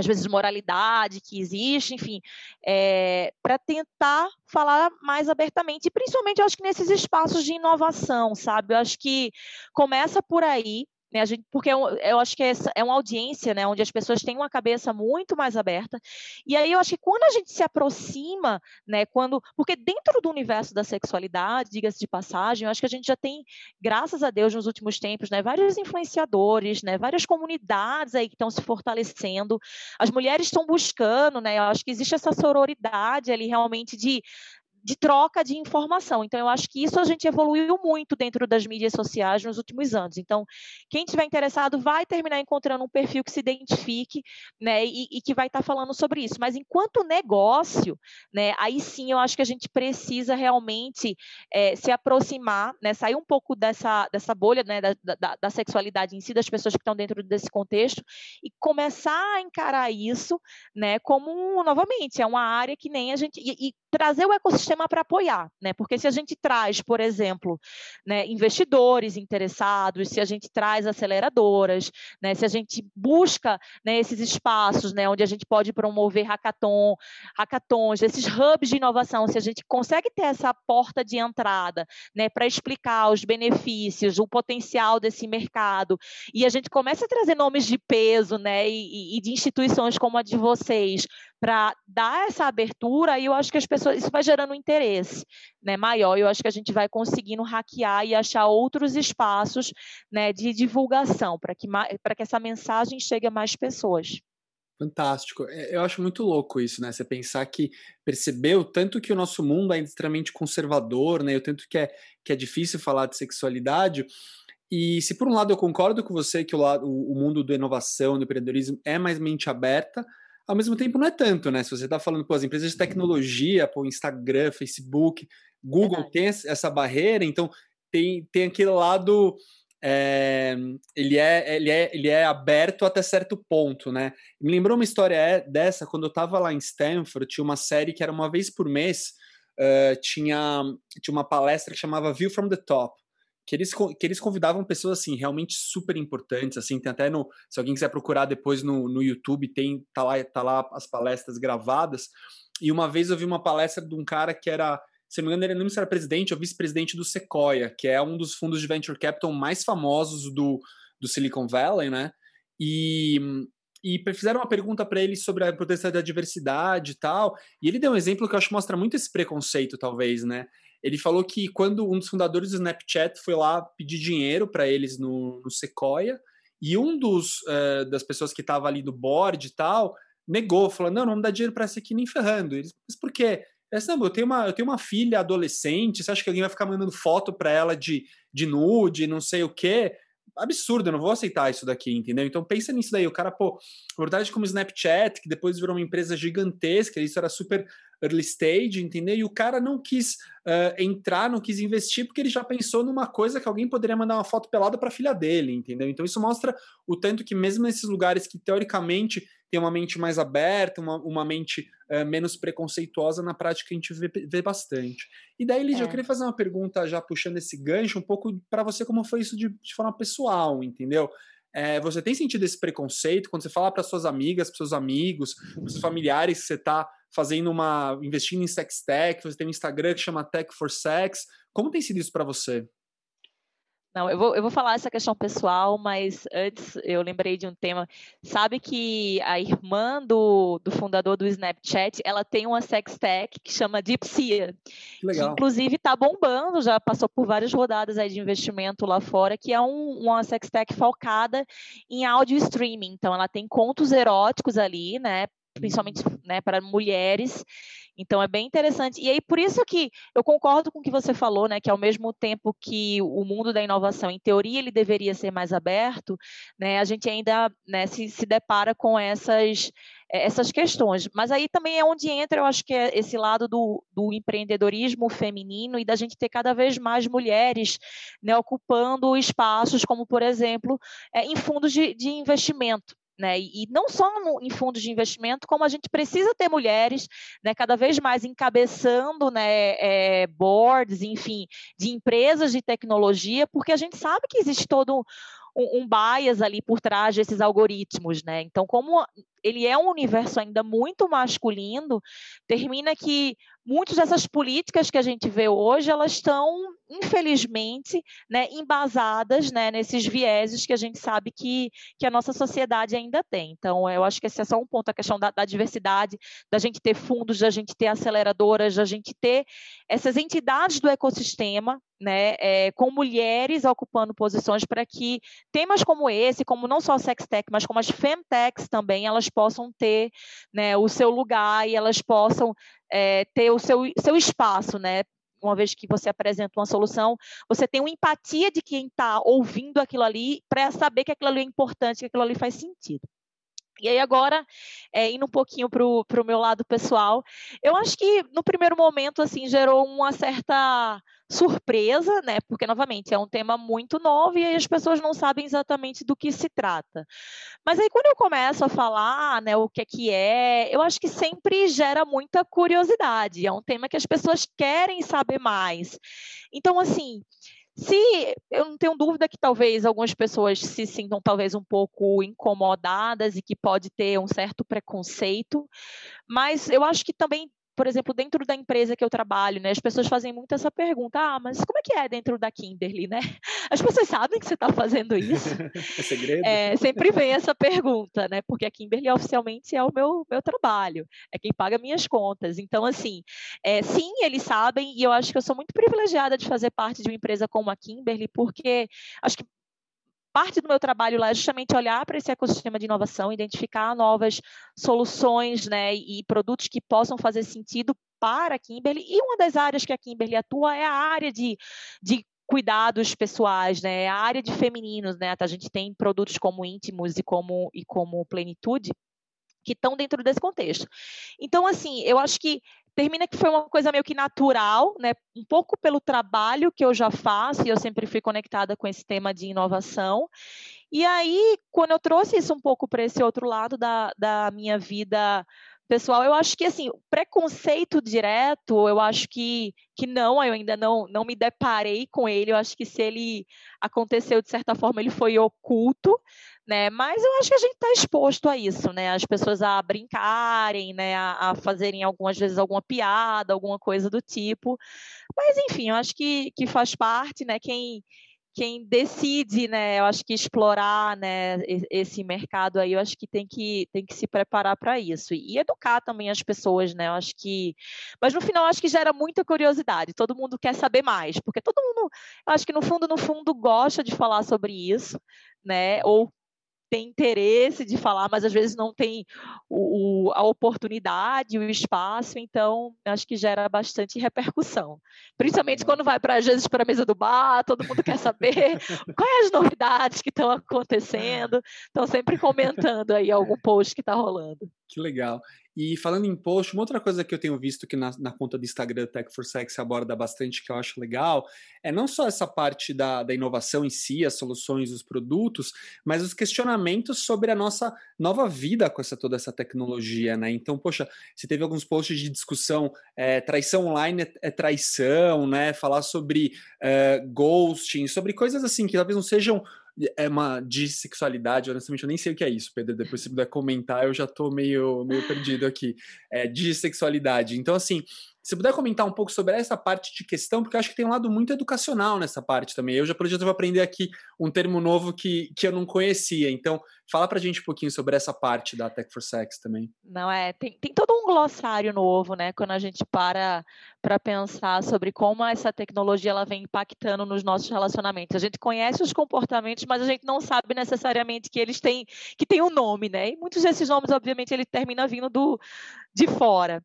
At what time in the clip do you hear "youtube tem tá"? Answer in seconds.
149.02-150.02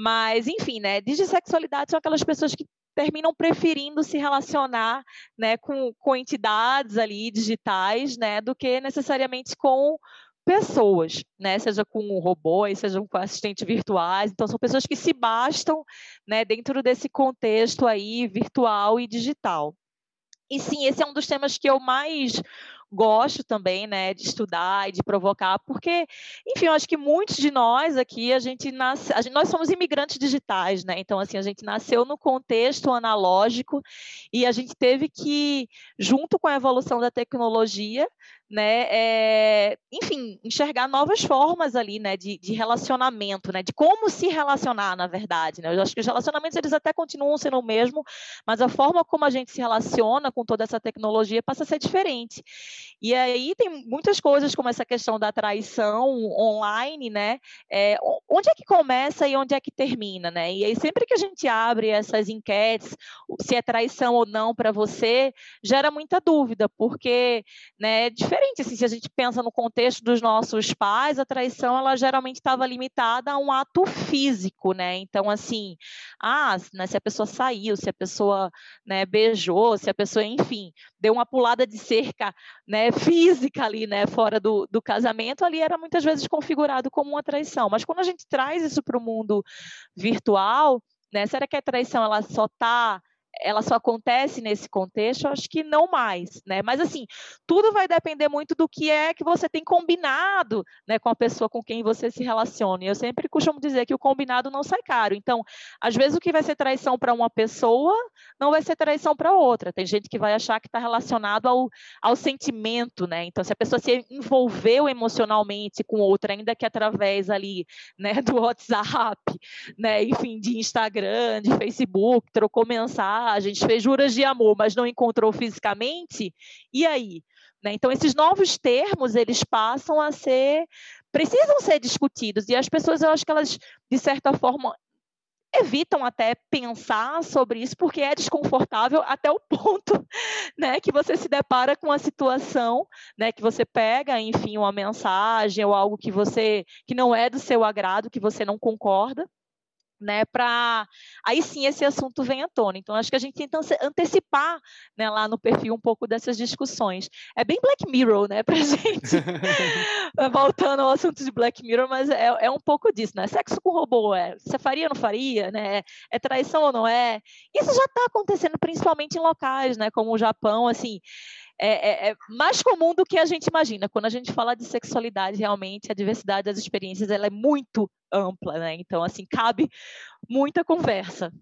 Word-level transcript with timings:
Mas, 0.00 0.46
enfim, 0.46 0.78
né? 0.78 1.00
Dissexualidade 1.00 1.90
são 1.90 1.98
aquelas 1.98 2.22
pessoas 2.22 2.54
que 2.54 2.64
terminam 2.94 3.34
preferindo 3.34 4.04
se 4.04 4.16
relacionar 4.16 5.02
né, 5.36 5.56
com, 5.56 5.92
com 5.98 6.14
entidades 6.14 6.96
ali 6.96 7.32
digitais, 7.32 8.16
né, 8.16 8.40
do 8.40 8.54
que 8.54 8.80
necessariamente 8.80 9.56
com 9.56 9.98
pessoas, 10.44 11.24
né, 11.38 11.58
seja 11.58 11.84
com 11.84 12.20
robôs, 12.20 12.78
seja 12.78 13.00
com 13.00 13.18
assistentes 13.18 13.66
virtuais. 13.66 14.30
Então, 14.30 14.46
são 14.46 14.56
pessoas 14.56 14.86
que 14.86 14.94
se 14.94 15.12
bastam 15.12 15.84
né, 16.24 16.44
dentro 16.44 16.80
desse 16.80 17.08
contexto 17.08 17.84
aí 17.84 18.28
virtual 18.28 19.00
e 19.00 19.06
digital. 19.08 19.74
E 20.48 20.60
sim, 20.60 20.86
esse 20.86 21.02
é 21.02 21.06
um 21.06 21.12
dos 21.12 21.26
temas 21.26 21.58
que 21.58 21.68
eu 21.68 21.80
mais 21.80 22.40
gosto 22.90 23.44
também, 23.44 23.86
né, 23.86 24.14
de 24.14 24.22
estudar 24.22 24.88
e 24.88 24.92
de 24.92 25.02
provocar, 25.02 25.58
porque, 25.60 26.06
enfim, 26.46 26.66
eu 26.66 26.72
acho 26.72 26.88
que 26.88 26.96
muitos 26.96 27.36
de 27.36 27.50
nós 27.50 27.96
aqui, 27.96 28.32
a 28.32 28.38
gente 28.38 28.72
nasce, 28.72 29.12
a 29.12 29.20
gente, 29.20 29.32
nós 29.32 29.48
somos 29.48 29.70
imigrantes 29.70 30.18
digitais, 30.18 30.84
né? 30.84 30.94
Então, 30.98 31.18
assim, 31.18 31.36
a 31.36 31.42
gente 31.42 31.64
nasceu 31.64 32.04
no 32.04 32.16
contexto 32.16 32.90
analógico 32.90 33.82
e 34.32 34.46
a 34.46 34.52
gente 34.52 34.74
teve 34.74 35.08
que, 35.08 35.68
junto 35.98 36.38
com 36.38 36.48
a 36.48 36.54
evolução 36.54 37.00
da 37.00 37.10
tecnologia, 37.10 38.06
né, 38.50 38.86
é, 38.90 39.78
enfim, 39.92 40.40
enxergar 40.42 40.88
novas 40.88 41.20
formas 41.20 41.76
ali, 41.76 41.98
né, 41.98 42.16
de, 42.16 42.38
de, 42.38 42.54
relacionamento, 42.54 43.52
né, 43.52 43.62
de 43.62 43.74
como 43.74 44.08
se 44.08 44.28
relacionar, 44.28 44.96
na 44.96 45.06
verdade, 45.06 45.60
né, 45.60 45.74
eu 45.74 45.82
acho 45.82 45.94
que 45.94 46.00
os 46.00 46.06
relacionamentos, 46.06 46.56
eles 46.56 46.72
até 46.72 46.92
continuam 46.92 47.36
sendo 47.36 47.58
o 47.58 47.62
mesmo, 47.62 48.02
mas 48.46 48.62
a 48.62 48.68
forma 48.68 49.04
como 49.04 49.26
a 49.26 49.30
gente 49.30 49.50
se 49.50 49.60
relaciona 49.60 50.32
com 50.32 50.46
toda 50.46 50.64
essa 50.64 50.80
tecnologia 50.80 51.42
passa 51.42 51.64
a 51.64 51.66
ser 51.66 51.78
diferente, 51.78 52.42
e 53.00 53.14
aí 53.14 53.54
tem 53.56 53.84
muitas 53.86 54.20
coisas, 54.20 54.54
como 54.54 54.68
essa 54.68 54.84
questão 54.84 55.18
da 55.18 55.32
traição 55.32 56.08
online, 56.38 57.10
né, 57.10 57.38
é, 57.70 57.96
onde 58.28 58.50
é 58.50 58.54
que 58.54 58.64
começa 58.64 59.26
e 59.26 59.36
onde 59.36 59.54
é 59.54 59.60
que 59.60 59.70
termina, 59.70 60.30
né, 60.30 60.52
e 60.52 60.64
aí 60.64 60.76
sempre 60.76 61.06
que 61.06 61.14
a 61.14 61.18
gente 61.18 61.46
abre 61.46 61.88
essas 61.88 62.28
enquetes, 62.28 62.96
se 63.40 63.54
é 63.54 63.62
traição 63.62 64.14
ou 64.14 64.26
não 64.26 64.54
para 64.54 64.72
você, 64.72 65.32
gera 65.62 65.90
muita 65.90 66.20
dúvida, 66.20 66.68
porque, 66.68 67.44
né, 67.78 68.06
é 68.06 68.10
diferente. 68.10 68.62
Assim, 68.62 68.76
se 68.76 68.84
a 68.84 68.88
gente 68.88 69.08
pensa 69.14 69.42
no 69.42 69.52
contexto 69.52 70.02
dos 70.02 70.20
nossos 70.20 70.72
pais, 70.74 71.18
a 71.18 71.24
traição 71.24 71.76
ela 71.76 71.96
geralmente 71.96 72.36
estava 72.36 72.66
limitada 72.66 73.32
a 73.32 73.38
um 73.38 73.50
ato 73.52 73.84
físico, 73.86 74.72
né? 74.72 74.96
Então, 74.98 75.28
assim, 75.28 75.76
ah, 76.22 76.56
né, 76.72 76.86
se 76.86 76.96
a 76.96 77.00
pessoa 77.00 77.26
saiu, 77.26 77.76
se 77.76 77.88
a 77.88 77.92
pessoa 77.92 78.50
né, 78.86 79.04
beijou, 79.06 79.76
se 79.78 79.90
a 79.90 79.94
pessoa, 79.94 80.24
enfim, 80.24 80.72
deu 81.00 81.12
uma 81.12 81.26
pulada 81.26 81.66
de 81.66 81.78
cerca 81.78 82.34
né, 82.68 82.92
física 82.92 83.64
ali, 83.64 83.86
né, 83.86 84.06
fora 84.06 84.38
do, 84.38 84.68
do 84.70 84.82
casamento, 84.82 85.42
ali 85.42 85.60
era 85.60 85.78
muitas 85.78 86.04
vezes 86.04 86.28
configurado 86.28 86.90
como 86.90 87.12
uma 87.12 87.22
traição. 87.22 87.70
Mas 87.70 87.84
quando 87.84 88.00
a 88.00 88.04
gente 88.04 88.26
traz 88.28 88.62
isso 88.62 88.82
para 88.82 88.98
o 88.98 89.00
mundo 89.00 89.42
virtual, 89.96 90.82
né, 91.12 91.26
será 91.26 91.46
que 91.46 91.56
a 91.56 91.62
traição 91.62 92.04
ela 92.04 92.20
só 92.20 92.44
está 92.44 93.00
ela 93.40 93.62
só 93.62 93.74
acontece 93.74 94.40
nesse 94.40 94.68
contexto, 94.68 95.28
acho 95.28 95.48
que 95.48 95.62
não 95.62 95.88
mais, 95.88 96.42
né? 96.46 96.62
Mas 96.62 96.80
assim, 96.80 97.06
tudo 97.46 97.72
vai 97.72 97.86
depender 97.86 98.28
muito 98.28 98.54
do 98.54 98.68
que 98.68 98.90
é 98.90 99.14
que 99.14 99.24
você 99.24 99.48
tem 99.48 99.62
combinado, 99.62 100.64
né, 100.86 100.98
com 100.98 101.08
a 101.08 101.14
pessoa 101.14 101.48
com 101.48 101.62
quem 101.62 101.82
você 101.82 102.10
se 102.10 102.22
relaciona. 102.24 102.84
E 102.84 102.88
eu 102.88 102.94
sempre 102.94 103.28
costumo 103.28 103.60
dizer 103.60 103.86
que 103.86 103.94
o 103.94 103.98
combinado 103.98 104.50
não 104.50 104.62
sai 104.62 104.80
caro. 104.82 105.14
Então, 105.14 105.42
às 105.80 105.94
vezes 105.94 106.16
o 106.16 106.20
que 106.20 106.32
vai 106.32 106.42
ser 106.42 106.56
traição 106.56 106.98
para 106.98 107.12
uma 107.12 107.30
pessoa 107.30 107.94
não 108.40 108.50
vai 108.50 108.62
ser 108.62 108.76
traição 108.76 109.14
para 109.16 109.32
outra. 109.32 109.72
Tem 109.72 109.86
gente 109.86 110.08
que 110.08 110.18
vai 110.18 110.34
achar 110.34 110.60
que 110.60 110.68
está 110.68 110.78
relacionado 110.78 111.46
ao, 111.46 111.68
ao 112.02 112.16
sentimento, 112.16 113.06
né? 113.06 113.24
Então, 113.24 113.44
se 113.44 113.52
a 113.52 113.56
pessoa 113.56 113.78
se 113.78 114.04
envolveu 114.10 114.88
emocionalmente 114.88 115.84
com 115.84 115.98
outra, 115.98 116.32
ainda 116.32 116.54
que 116.56 116.66
através 116.66 117.30
ali, 117.30 117.66
né, 117.98 118.14
do 118.22 118.40
WhatsApp, 118.40 119.20
né, 119.78 120.02
enfim, 120.02 120.40
de 120.40 120.58
Instagram, 120.58 121.42
de 121.42 121.56
Facebook, 121.56 122.32
trocou 122.32 122.66
mensagem 122.66 123.17
mensagens, 123.18 123.58
fez 123.58 123.82
juras 123.82 124.14
de 124.14 124.24
amor, 124.24 124.54
mas 124.56 124.74
não 124.74 124.86
encontrou 124.86 125.32
fisicamente, 125.32 126.34
e 126.72 126.86
aí? 126.86 127.22
Né? 127.62 127.72
Então, 127.72 127.90
esses 127.90 128.14
novos 128.14 128.56
termos, 128.56 129.14
eles 129.14 129.42
passam 129.42 130.00
a 130.00 130.12
ser, 130.12 130.64
precisam 131.10 131.60
ser 131.60 131.80
discutidos, 131.80 132.48
e 132.48 132.54
as 132.54 132.68
pessoas, 132.68 133.02
eu 133.02 133.10
acho 133.10 133.24
que 133.24 133.30
elas, 133.30 133.58
de 133.90 133.98
certa 133.98 134.32
forma, 134.32 134.76
evitam 135.54 136.04
até 136.04 136.34
pensar 136.50 137.24
sobre 137.24 137.60
isso 137.60 137.74
porque 137.74 138.02
é 138.02 138.14
desconfortável 138.14 139.02
até 139.06 139.30
o 139.30 139.40
ponto, 139.40 140.06
né, 140.58 140.78
que 140.78 140.92
você 140.92 141.16
se 141.16 141.26
depara 141.26 141.74
com 141.74 141.90
a 141.90 141.98
situação, 141.98 142.86
né, 143.16 143.32
que 143.32 143.40
você 143.40 143.64
pega, 143.64 144.20
enfim, 144.20 144.58
uma 144.58 144.70
mensagem 144.70 145.64
ou 145.64 145.74
algo 145.74 145.96
que 145.96 146.12
você 146.12 146.66
que 146.86 146.94
não 146.94 147.14
é 147.14 147.30
do 147.30 147.38
seu 147.38 147.64
agrado, 147.64 148.10
que 148.10 148.20
você 148.20 148.44
não 148.44 148.58
concorda, 148.58 149.26
né, 150.00 150.24
para 150.24 150.86
aí 151.24 151.42
sim 151.42 151.66
esse 151.66 151.84
assunto 151.84 152.22
vem 152.22 152.42
à 152.42 152.48
tona. 152.48 152.78
Então 152.78 152.94
acho 152.94 153.10
que 153.10 153.16
a 153.16 153.18
gente 153.18 153.34
tenta 153.34 153.60
antecipar, 153.82 154.58
né, 154.96 155.10
lá 155.10 155.28
no 155.28 155.38
perfil 155.38 155.74
um 155.74 155.80
pouco 155.80 156.06
dessas 156.06 156.36
discussões. 156.36 157.08
É 157.36 157.44
bem 157.44 157.58
Black 157.62 157.90
Mirror, 157.90 158.28
né, 158.28 158.42
para 158.42 158.56
gente. 158.62 159.16
Voltando 160.32 160.80
ao 160.80 160.90
assunto 160.90 161.24
de 161.24 161.30
Black 161.30 161.62
Mirror, 161.62 161.88
mas 161.88 162.08
é, 162.10 162.26
é 162.40 162.50
um 162.50 162.60
pouco 162.60 162.92
disso, 162.92 163.12
né? 163.16 163.26
Sexo 163.26 163.60
com 163.62 163.70
robô, 163.70 164.14
é, 164.14 164.36
você 164.38 164.58
faria 164.58 164.84
ou 164.84 164.94
não 164.94 165.00
faria, 165.00 165.50
né? 165.50 165.82
É 166.10 166.18
traição 166.18 166.62
ou 166.62 166.72
não 166.72 166.86
é? 166.86 167.20
Isso 167.54 167.74
já 167.74 167.84
está 167.84 168.04
acontecendo 168.06 168.58
principalmente 168.58 169.16
em 169.16 169.20
locais, 169.20 169.76
né, 169.76 169.90
como 169.90 170.12
o 170.12 170.18
Japão, 170.18 170.66
assim 170.68 171.00
é, 171.60 172.08
é, 172.08 172.10
é, 172.10 172.16
mais 172.30 172.62
comum 172.62 172.94
do 172.94 173.04
que 173.04 173.18
a 173.18 173.26
gente 173.26 173.46
imagina. 173.46 173.88
Quando 173.88 174.04
a 174.04 174.10
gente 174.10 174.32
fala 174.32 174.54
de 174.54 174.64
sexualidade, 174.64 175.38
realmente 175.38 175.90
a 175.90 175.94
diversidade 175.94 176.44
das 176.44 176.58
experiências 176.58 177.10
ela 177.10 177.26
é 177.26 177.30
muito 177.30 177.90
ampla, 178.12 178.58
né? 178.58 178.74
Então, 178.74 179.02
assim, 179.02 179.26
cabe 179.28 179.68
muita 180.28 180.64
conversa. 180.64 181.32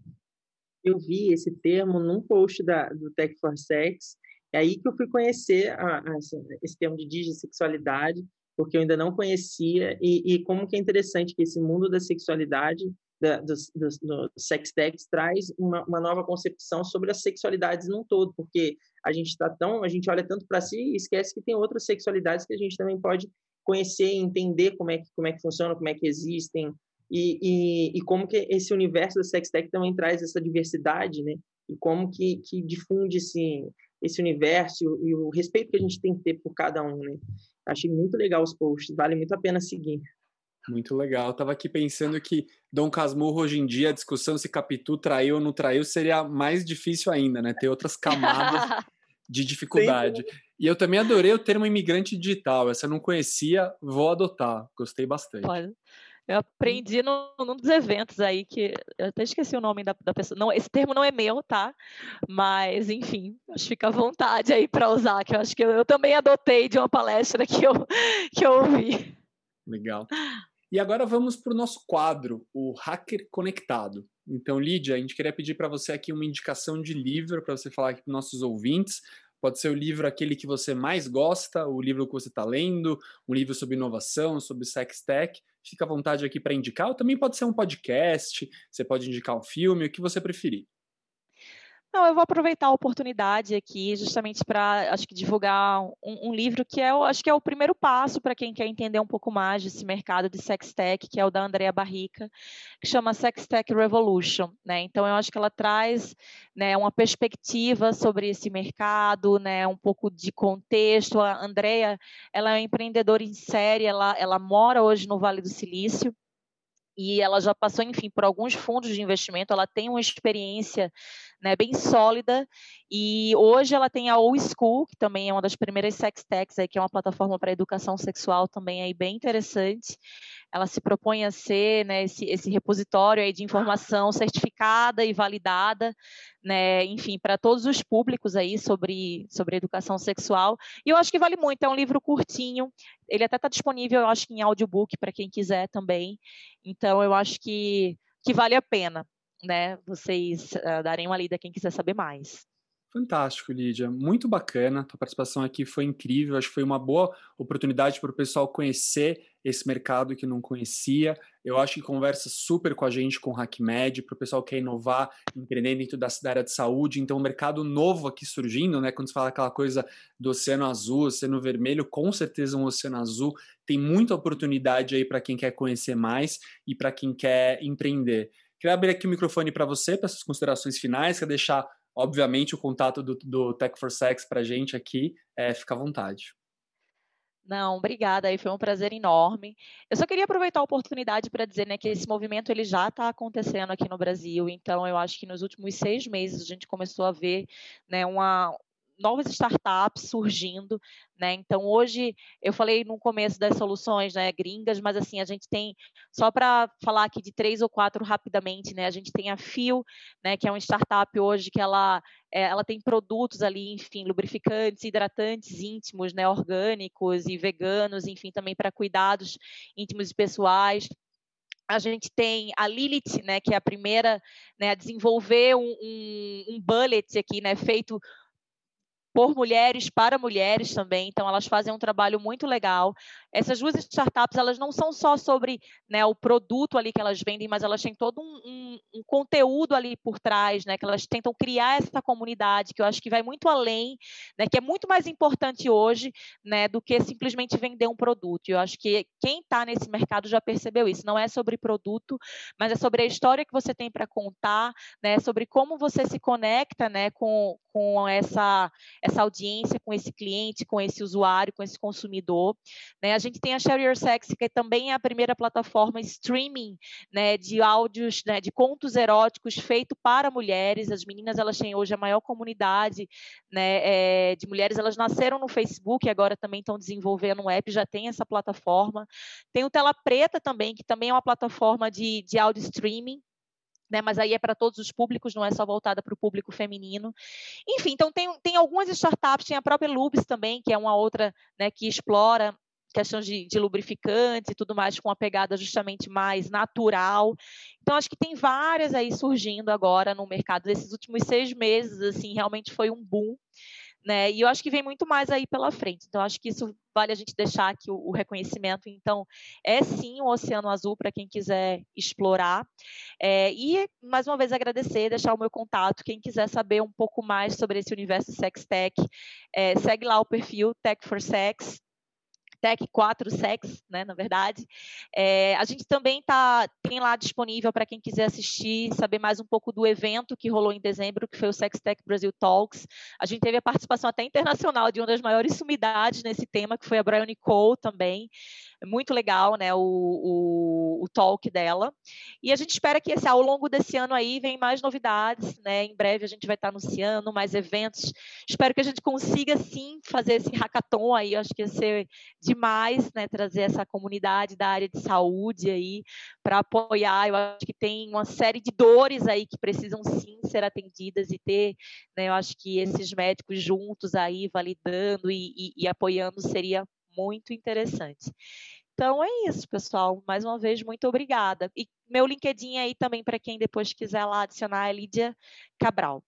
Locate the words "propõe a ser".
130.80-131.84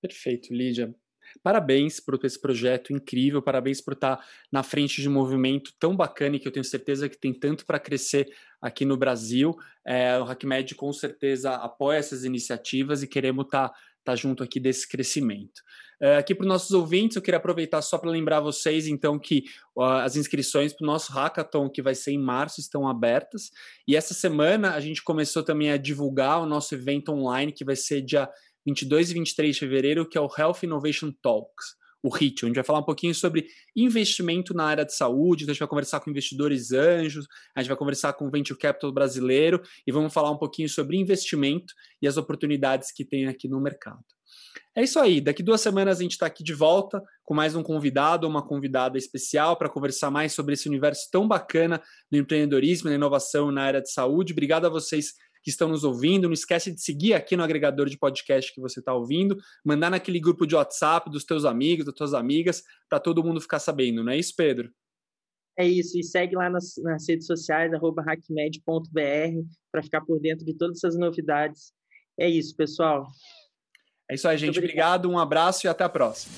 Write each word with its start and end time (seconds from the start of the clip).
Perfeito, 0.00 0.54
Lídia. 0.54 0.94
Parabéns 1.42 2.00
por 2.00 2.18
esse 2.24 2.40
projeto 2.40 2.92
incrível, 2.92 3.42
parabéns 3.42 3.80
por 3.80 3.94
estar 3.94 4.24
na 4.50 4.62
frente 4.62 5.00
de 5.00 5.08
um 5.08 5.12
movimento 5.12 5.72
tão 5.78 5.96
bacana 5.96 6.36
e 6.36 6.38
que 6.38 6.48
eu 6.48 6.52
tenho 6.52 6.64
certeza 6.64 7.08
que 7.08 7.18
tem 7.18 7.32
tanto 7.32 7.64
para 7.64 7.78
crescer 7.78 8.28
aqui 8.60 8.84
no 8.84 8.96
Brasil. 8.96 9.54
É, 9.86 10.18
o 10.18 10.24
HackMed 10.24 10.74
com 10.74 10.92
certeza 10.92 11.54
apoia 11.54 11.98
essas 11.98 12.24
iniciativas 12.24 13.02
e 13.02 13.06
queremos 13.06 13.44
estar 13.46 13.68
tá, 13.68 13.74
tá 14.04 14.16
junto 14.16 14.42
aqui 14.42 14.58
desse 14.58 14.88
crescimento. 14.88 15.62
É, 16.00 16.16
aqui 16.16 16.32
para 16.32 16.44
os 16.44 16.48
nossos 16.48 16.70
ouvintes, 16.70 17.16
eu 17.16 17.22
queria 17.22 17.38
aproveitar 17.38 17.82
só 17.82 17.98
para 17.98 18.10
lembrar 18.10 18.38
vocês, 18.40 18.86
então, 18.86 19.18
que 19.18 19.44
uh, 19.74 19.82
as 19.82 20.14
inscrições 20.14 20.72
para 20.72 20.84
o 20.84 20.86
nosso 20.86 21.12
hackathon, 21.12 21.68
que 21.68 21.82
vai 21.82 21.94
ser 21.94 22.12
em 22.12 22.18
março, 22.18 22.60
estão 22.60 22.86
abertas. 22.86 23.50
E 23.86 23.96
essa 23.96 24.14
semana 24.14 24.74
a 24.74 24.80
gente 24.80 25.02
começou 25.02 25.42
também 25.42 25.72
a 25.72 25.76
divulgar 25.76 26.40
o 26.40 26.46
nosso 26.46 26.72
evento 26.74 27.10
online, 27.10 27.52
que 27.52 27.64
vai 27.64 27.74
ser 27.74 28.00
dia 28.02 28.30
22 28.68 29.10
e 29.10 29.14
23 29.14 29.54
de 29.54 29.60
fevereiro, 29.60 30.06
que 30.06 30.18
é 30.18 30.20
o 30.20 30.28
Health 30.36 30.58
Innovation 30.62 31.10
Talks. 31.22 31.76
o 32.00 32.14
HIT. 32.14 32.46
Gente 32.46 32.54
vai 32.54 32.64
falar 32.64 32.78
um 32.78 32.84
pouquinho 32.84 33.14
sobre 33.14 33.46
investimento 33.74 34.54
na 34.54 34.64
área 34.64 34.84
de 34.84 34.94
saúde, 34.94 35.42
então 35.42 35.50
a 35.50 35.54
gente 35.54 35.60
vai 35.60 35.68
conversar 35.68 35.98
com 35.98 36.10
investidores 36.10 36.70
anjos, 36.70 37.26
a 37.56 37.60
gente 37.60 37.68
vai 37.68 37.76
conversar 37.76 38.12
com 38.12 38.26
o 38.26 38.30
Venture 38.30 38.58
Capital 38.58 38.92
brasileiro 38.92 39.60
e 39.84 39.90
vamos 39.90 40.12
falar 40.12 40.30
um 40.30 40.36
pouquinho 40.36 40.68
sobre 40.68 40.96
investimento 40.96 41.74
e 42.00 42.06
as 42.06 42.16
oportunidades 42.16 42.92
que 42.92 43.04
tem 43.04 43.26
aqui 43.26 43.48
no 43.48 43.60
mercado. 43.60 44.04
É 44.76 44.82
isso 44.84 45.00
aí. 45.00 45.20
Daqui 45.20 45.42
duas 45.42 45.60
semanas 45.60 45.98
a 45.98 46.02
gente 46.02 46.12
está 46.12 46.26
aqui 46.26 46.44
de 46.44 46.54
volta 46.54 47.02
com 47.24 47.34
mais 47.34 47.56
um 47.56 47.64
convidado 47.64 48.26
ou 48.26 48.30
uma 48.30 48.46
convidada 48.46 48.96
especial 48.96 49.56
para 49.56 49.68
conversar 49.68 50.10
mais 50.10 50.32
sobre 50.32 50.54
esse 50.54 50.68
universo 50.68 51.08
tão 51.10 51.26
bacana 51.26 51.82
do 52.10 52.16
empreendedorismo 52.16 52.88
e 52.88 52.90
da 52.90 52.94
inovação 52.94 53.50
na 53.50 53.62
área 53.62 53.82
de 53.82 53.90
saúde. 53.90 54.32
Obrigado 54.32 54.66
a 54.66 54.70
vocês 54.70 55.14
que 55.48 55.52
estão 55.52 55.68
nos 55.68 55.82
ouvindo. 55.82 56.28
Não 56.28 56.34
esquece 56.34 56.70
de 56.70 56.80
seguir 56.82 57.14
aqui 57.14 57.34
no 57.34 57.42
agregador 57.42 57.88
de 57.88 57.96
podcast 57.96 58.52
que 58.54 58.60
você 58.60 58.80
está 58.80 58.92
ouvindo, 58.92 59.38
mandar 59.64 59.90
naquele 59.90 60.20
grupo 60.20 60.46
de 60.46 60.54
WhatsApp 60.54 61.10
dos 61.10 61.24
teus 61.24 61.46
amigos, 61.46 61.86
das 61.86 61.94
tuas 61.94 62.12
amigas, 62.12 62.62
para 62.88 63.00
todo 63.00 63.24
mundo 63.24 63.40
ficar 63.40 63.58
sabendo, 63.58 64.04
não 64.04 64.12
é 64.12 64.18
isso, 64.18 64.34
Pedro? 64.36 64.70
É 65.58 65.66
isso, 65.66 65.98
e 65.98 66.04
segue 66.04 66.36
lá 66.36 66.48
nas, 66.48 66.74
nas 66.78 67.08
redes 67.08 67.26
sociais, 67.26 67.72
arroba 67.72 68.02
hackmed.br, 68.02 69.48
para 69.72 69.82
ficar 69.82 70.02
por 70.02 70.20
dentro 70.20 70.44
de 70.44 70.54
todas 70.54 70.76
essas 70.76 70.96
novidades. 70.96 71.72
É 72.18 72.28
isso, 72.28 72.54
pessoal. 72.54 73.08
É 74.08 74.14
isso 74.14 74.28
aí, 74.28 74.38
gente. 74.38 74.58
Obrigado. 74.58 75.06
obrigado, 75.06 75.10
um 75.10 75.18
abraço 75.18 75.66
e 75.66 75.68
até 75.68 75.82
a 75.82 75.88
próxima. 75.88 76.32